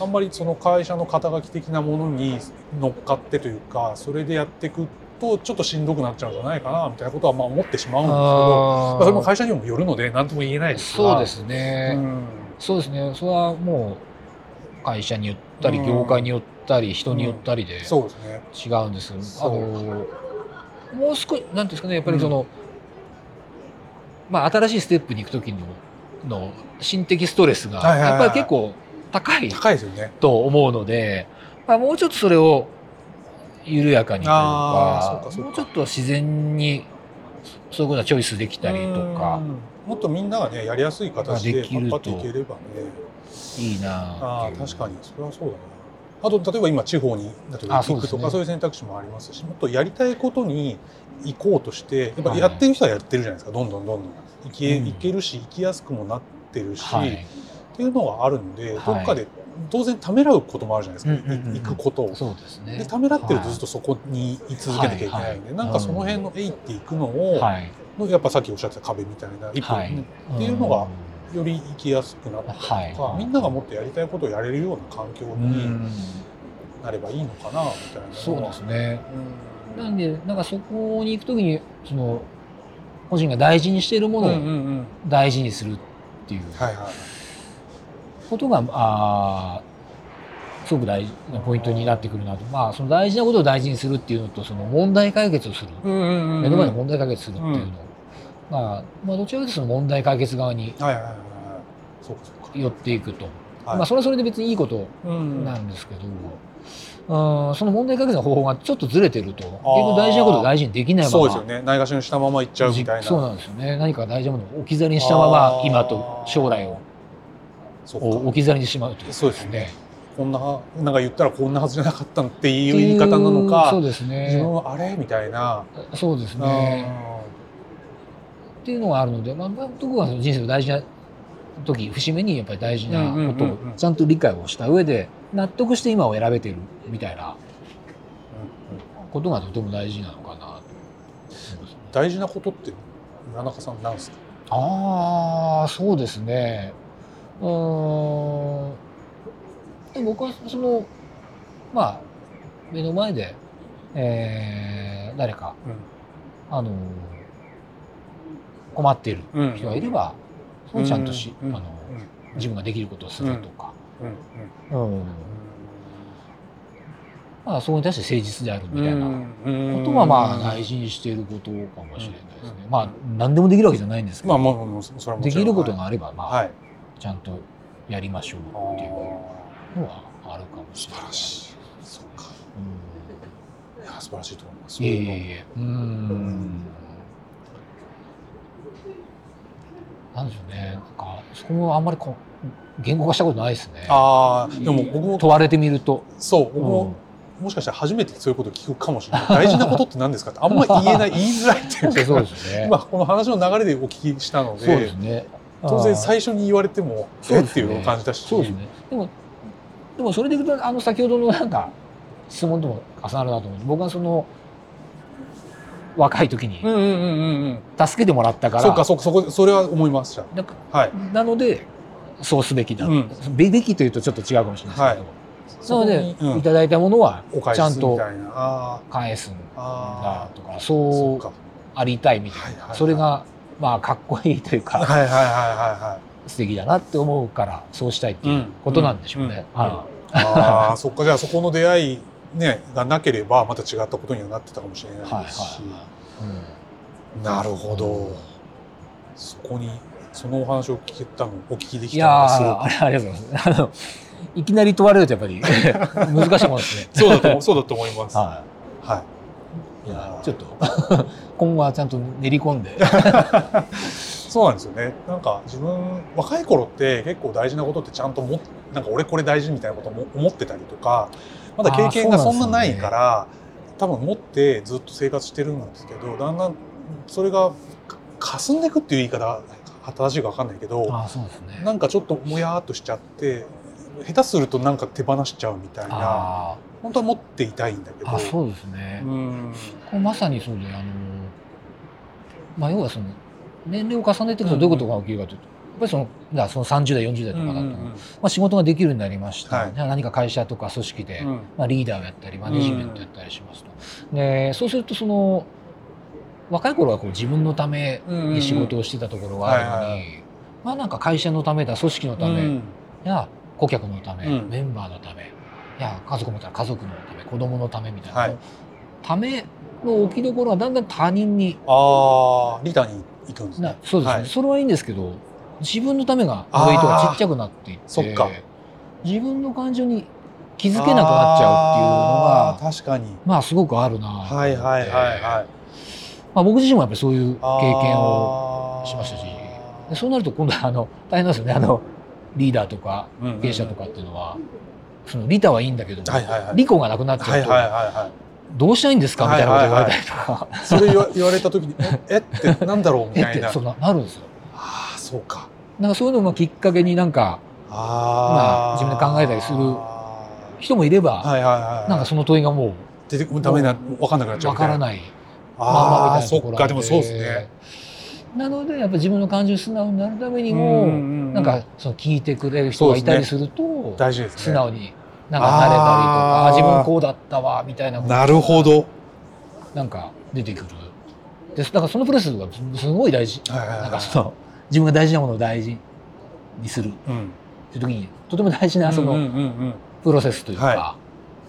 [0.00, 2.38] あんまりその会社の肩書き的なものに
[2.80, 4.86] 乗っかってというかそれでやっていく
[5.20, 12.24] とちょっとしんどくなっちゃうんじゃないかなみたいなことはまあ思ってしまうんですけどまあ、それも会社にもよるので何とも言えないですそうですね、うん、
[12.58, 13.12] そうですね。
[13.14, 13.96] それはも
[14.82, 19.12] う会社によったり業界によったり人によったりで違うんです、
[19.42, 20.06] あの
[20.94, 22.46] もう少しなんですかねやっぱりその、
[24.30, 25.58] まあ新しいステップに行く時の
[26.28, 28.72] の心的ストレスがやっぱり結構
[29.12, 30.12] 高い高いですよね。
[30.20, 31.26] と思うので、
[31.66, 32.66] まあ、もうちょっとそれを
[33.64, 36.84] 緩やかにというかもうちょっと自然に
[37.70, 39.40] そういうことはチョイスできたりとか
[39.86, 42.60] もっとみんながねやりやすい形でパッパっていければね。
[43.58, 45.58] いいなあ確かにそれはそうだな。
[46.22, 47.30] あと例えば今地方に例
[47.64, 50.78] えば行くとかそういう選択肢もありますしもっとやりたいことに
[51.24, 53.52] 行こうとしてやっぱやってる人はやってるじゃないですか。
[53.52, 54.12] どんどんどんどん
[54.44, 56.20] 行け,、行けるし行きやすくもなっ
[56.52, 59.26] てるし、はい、っていうのがあるんで、どっかで
[59.70, 62.14] 当然ためらうこともあるじゃないですか、行くことを。
[62.14, 67.40] そうですね、でためらってるとずっとそこに居続けなきゃいけないんで、なんかその辺の「えい」っていくのを、
[67.98, 70.86] のやっぱさっきおっしゃってた壁みたいな一歩、っていうのが
[71.34, 72.58] より生きやすくなったり
[72.94, 75.68] とか、みんながもっとやりたいことをやれるような環境に
[76.82, 79.00] なればいいのかなみたいなそうですね、
[79.76, 82.22] なんでなんかそこに行く時にその
[83.10, 85.76] 個人が大事にしているものを大事にするっ
[86.28, 86.42] ていう。
[88.30, 89.60] ことが、あ
[90.64, 97.56] すごく大事なポイントになってくるなと、まあ、その大事なことを大事にするっていうのとその問題解決をする、目の前の問題解決するっていうの。
[97.56, 97.62] を、
[98.50, 100.72] まあ、まあどちらかというとその問題解決側に
[102.54, 103.26] 寄っていくと、
[103.66, 106.02] まあ、それはそれで別にいいことなんですけど。
[106.02, 106.12] うん、
[107.10, 111.10] その問題解決の方法がちょっとずれてると結局大事なことを大事にできないまま。
[111.10, 111.62] そうですよね。
[111.62, 113.02] ないがしろにしたままいっちゃうみたいな。
[113.02, 113.76] そうなんですよね。
[113.78, 116.78] 何か大事なものを置き去りにしたまま今と将来を
[117.92, 119.70] 置き去りにしまうという、そうですね。
[120.16, 120.38] こんな
[120.82, 124.26] なんか言ったらこんなはずじゃなかったっていう言い方なのかそうですね。
[124.26, 125.64] 自分はあれみたいな。
[125.94, 126.92] そうですね。
[128.62, 129.48] っていうのがあるので、まあ、
[129.80, 130.80] 僕は人生の大事な
[131.64, 136.56] 時節目にやっぱり大事なことをちゃんと理解をした上で納得して今を選べてる
[136.88, 137.36] みたいな
[139.12, 140.60] ことがとても大事なのかな
[141.92, 142.72] 大事なことって
[143.30, 144.16] 村中さんなんですか？
[144.50, 146.72] ああそうですね。
[147.40, 147.46] うん。
[150.04, 150.84] 僕はその
[151.72, 152.00] まあ
[152.72, 153.34] 目の前で、
[153.94, 155.54] えー、誰か、
[156.50, 156.70] うん、あの
[158.74, 159.22] 困っている
[159.56, 160.14] 人がいれば、
[160.74, 161.04] うん、ちゃん。
[161.04, 161.64] とし、うん、あの
[162.36, 163.72] 自分ができることをするとか、
[164.72, 165.02] うん。
[167.44, 169.06] まあ、そこに対して誠実であるみたいな
[169.78, 172.66] ことはまあ大事にしていることかもしれないですね。
[172.70, 176.48] まあ何でもできるわけじゃないんですけど、まあ、できることがあればまあ、
[176.98, 177.38] ちゃんと
[177.88, 182.26] やりましょうっていうのはああるかもしれない素晴らしいそうか。
[183.78, 183.84] うん。
[183.84, 184.84] いや素晴らしいと思います。
[184.84, 186.62] いえいえうん
[190.14, 190.72] なんでしょうね。
[190.72, 192.14] なんかそこもあんまりこ
[192.78, 193.86] う言語化したことないですね。
[193.88, 196.62] ああでも僕も問われてみると、そう僕うん。
[196.62, 196.94] も、
[197.42, 199.28] もしかしたら初めてそういうことを聞くかもしれない。
[199.28, 202.64] 大事なことって何ですかってあんまり言えない 言いづらいっていうかそうですね。
[202.66, 205.26] 今この話の流れでお聞きしたのそうでですね。
[205.62, 208.26] 当然初最初に言われてもえっていう感じだし。
[208.26, 208.56] そうですね。
[208.88, 209.08] でも
[209.96, 211.68] でもそれでいくとあの先ほどのなんか
[212.28, 213.60] 質問とも重なるなと思う。
[213.66, 214.24] 僕はその
[216.00, 216.60] 若い時に。
[216.62, 217.86] うんうんうんうんうん。
[217.86, 220.90] 助けてもらったから、そうかそうかそこそれは思いますじゃなはい。
[221.12, 221.66] なので
[222.22, 223.10] そうすべきだ、うん。
[223.36, 225.02] べべきというとちょっと違うかもしれないで
[225.50, 226.38] すけど、なので、うん。
[226.38, 227.22] いただいたものは
[227.54, 227.98] ちゃんと
[228.90, 229.38] 返すんだ
[230.34, 230.58] とかー。
[230.58, 231.32] そそう
[231.74, 232.76] ありたいみたいな、はいはいはい。
[232.78, 233.24] それが
[233.60, 236.30] まあかっこいいというか、はいはいはいはいはい。
[236.30, 239.44] 素敵だなって思うからそうしたいっていうことなんでしょうね。
[239.54, 239.62] うん。
[239.62, 239.68] うん。
[239.68, 241.04] はああそっか。
[241.04, 241.98] じゃあそこの出会い
[242.34, 245.60] ねがなければまた違ったことにはなってたかもしれないですし、
[247.22, 248.16] なるほど。
[249.16, 249.70] そこに
[250.12, 253.48] そのお話を聞けたのお聞きできたのがすごーありがとうございます。
[253.48, 253.70] あの
[254.34, 255.40] いきなり問われるとやっぱり
[256.14, 256.88] 難しいもんですね。
[256.92, 258.16] くそうだとそうだと思います。
[258.16, 258.42] は
[258.82, 259.88] はい。
[259.88, 260.44] いいやちょっと
[261.38, 262.70] 今後はちゃんと練り込んで。
[264.30, 264.92] そうなんですよね。
[265.08, 265.76] なんか自分
[266.16, 268.38] 若い頃って結構大事なことってちゃんとも
[268.72, 271.08] なんか俺これ大事みたいなことも思ってたりとか
[271.56, 273.26] まだ経験がそんなないから、
[273.78, 276.54] 多分持ってずっと生活してるんですけどだんだん
[277.06, 277.52] それが
[277.88, 279.42] か霞んでいくっていう言い方
[279.86, 281.08] 正しいか分かんないけどあ
[281.48, 281.64] ね。
[281.64, 283.46] なんかちょっともやーっとしちゃって
[284.06, 289.02] 下手するとなんか手放しちゃうみたいなあ本当は持っていたいんだけどそうですね。
[289.04, 289.54] うん
[289.86, 290.84] これまさにそうであの
[292.58, 293.06] まあ要はその
[293.66, 299.72] 年齢を重ねていくとどういうことが起きるかというと、やっぱりそのだその30代40代とかだと、まあ、仕事ができるようになりました、はい。
[299.74, 301.40] 何か会社とか組織で、うん。
[301.56, 303.70] まあ、リーダーをやったりマネジメントやったりしますと、
[304.14, 305.44] でそうするとその
[306.50, 310.22] 若い頃はこう自分のために仕事をしてたところがあるのに、はいはいは
[310.62, 312.62] まあなんか会社のためだ組織のため、うん。
[313.04, 314.48] や顧客のため、うん。
[314.48, 315.32] メンバーのため
[315.78, 318.36] いや家族もいたら家族のため子供のためみたいな、はい。
[319.02, 319.44] ため
[319.84, 324.26] の置きどころはだんだん他人にああリタに行くんですなねそうですね、はい。
[324.26, 325.14] それはいいんですけど
[325.60, 328.28] 自分のためがウェイトがちっちゃくなっていってそっか。
[329.04, 330.04] 自分の感情に
[330.58, 333.16] 気づけなくなっちゃうっていうのが確かに。
[333.24, 335.46] まあすごくあるなはいはいはいはい。
[336.34, 337.40] まあ、僕自身もやっぱりそういう経
[337.82, 339.24] 験ををしましたし
[339.90, 341.52] でそうなると今度はあの大変なんですよね。
[341.52, 341.80] あの
[342.36, 343.08] リーダーとか
[343.42, 344.36] 経営者とかっていうのは、
[345.04, 346.56] その利他はいいんだけども、はいはいはい。
[346.56, 353.46] 利己がなくなっちゃうと、はいはいはいはいどうしたいんですかみたいなこと言われたりとか、それ言われた時にええってなんだろうみえたいな。
[353.48, 354.22] ってそうななるんですよ。
[354.54, 355.48] ああそうか
[355.80, 359.58] なんかそういうのがきっかけになんかああまあ自分で考えたりする
[360.60, 362.74] 人もいれば、はいはいはいなんかその問いがも
[363.08, 365.00] 出てダメな分かんなくなっうちゃういわからない。
[365.58, 365.70] まあ
[366.12, 367.48] まあそっかでもそうですね。
[368.36, 370.86] なのでやっぱ自分の感情に素直になるためにも、
[371.32, 374.42] なんかその聞いてくれる人がいたりすると、大事ですね。
[374.42, 374.92] 素直に
[375.30, 378.86] なんかなれたりとか自分こうだったわみたいななるほど。
[379.74, 380.66] なんか出てくる。
[381.56, 383.40] でだからそのプロセスがすごい大事。
[383.50, 383.82] はいはいはい。
[383.82, 384.32] なんかその
[384.70, 385.76] 自分が大事なものを大事
[386.60, 386.92] にする。
[387.08, 387.24] うん。
[387.24, 389.74] っていう時にとても大事なそのうんうんうんうん。
[390.02, 390.96] プロセスというか、は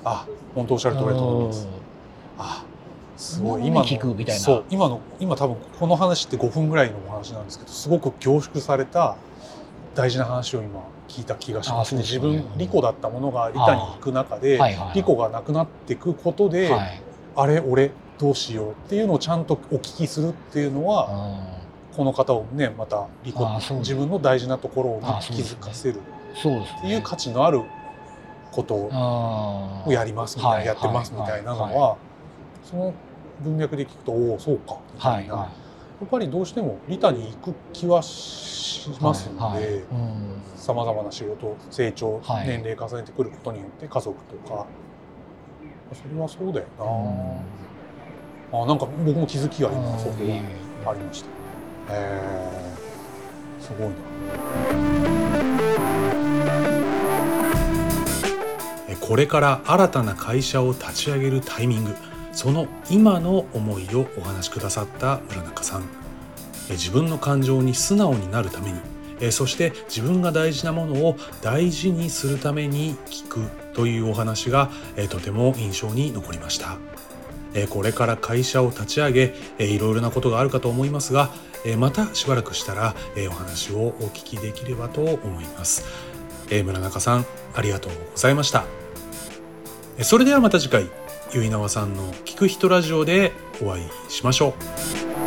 [0.04, 1.68] あ本当おっしゃる通りだと思います。
[2.38, 2.66] あ
[3.18, 3.62] すごい。
[3.62, 4.42] うん今の聞くみたいな。
[4.42, 9.16] そう今の今多分この話って5分ぐらいのお話なんですけどすごく凝縮された
[9.96, 12.04] 大事な話を今聞いた気がしますね。
[12.04, 12.20] すね。
[12.20, 17.02] 分利己だったものが利他に行く中ではいはい利己がなくなっていくことで、はい。
[17.36, 21.08] あれ俺どうしようっていうのをちゃんとお聞きするっていうのは、
[21.56, 21.61] うん
[21.96, 26.00] この方をねまた自分の大事なところをね気づかせる。
[26.32, 27.62] っていう価値のある
[28.52, 31.98] ことをやりますみたいな、はいやってますみたいなのは、は
[32.64, 32.94] その
[33.42, 35.50] 文脈で聞くとおおそうかみたいな、や
[36.06, 40.42] っぱりどうしても利他に行く気はしいますのでうん。
[40.56, 42.48] さまざまな仕事成長、はい。
[42.48, 44.66] 年齢重ねてくることによって家族とか。
[45.94, 46.68] それはそうだよ
[48.54, 50.14] な、あなんか僕も気づきが今そこ
[50.86, 51.41] ありました
[51.92, 52.62] へえ
[53.60, 53.96] すごいな
[59.00, 61.94] これから新たな会社を立ち上げるタイミング。
[62.32, 65.84] その今の思いをお話しくださった村中さん。
[66.70, 68.80] 自分の感情に素直になるために。
[69.32, 74.70] そして自分が大事なものを大事にするために聞くというお話が
[75.10, 76.78] とても印象に残りました。
[77.70, 81.32] これから会社を立ち上げいろいろなことがあるかと思いますが
[81.66, 85.86] えまたしばらくしたらえお話をお聞きできればと思います。
[86.50, 88.66] え、村中さんありがとうございました。
[90.02, 90.90] それではまた次回
[91.34, 93.32] 結菜さんの聞く人ラジオで
[93.62, 94.56] お会いしましょ
[95.18, 95.21] う。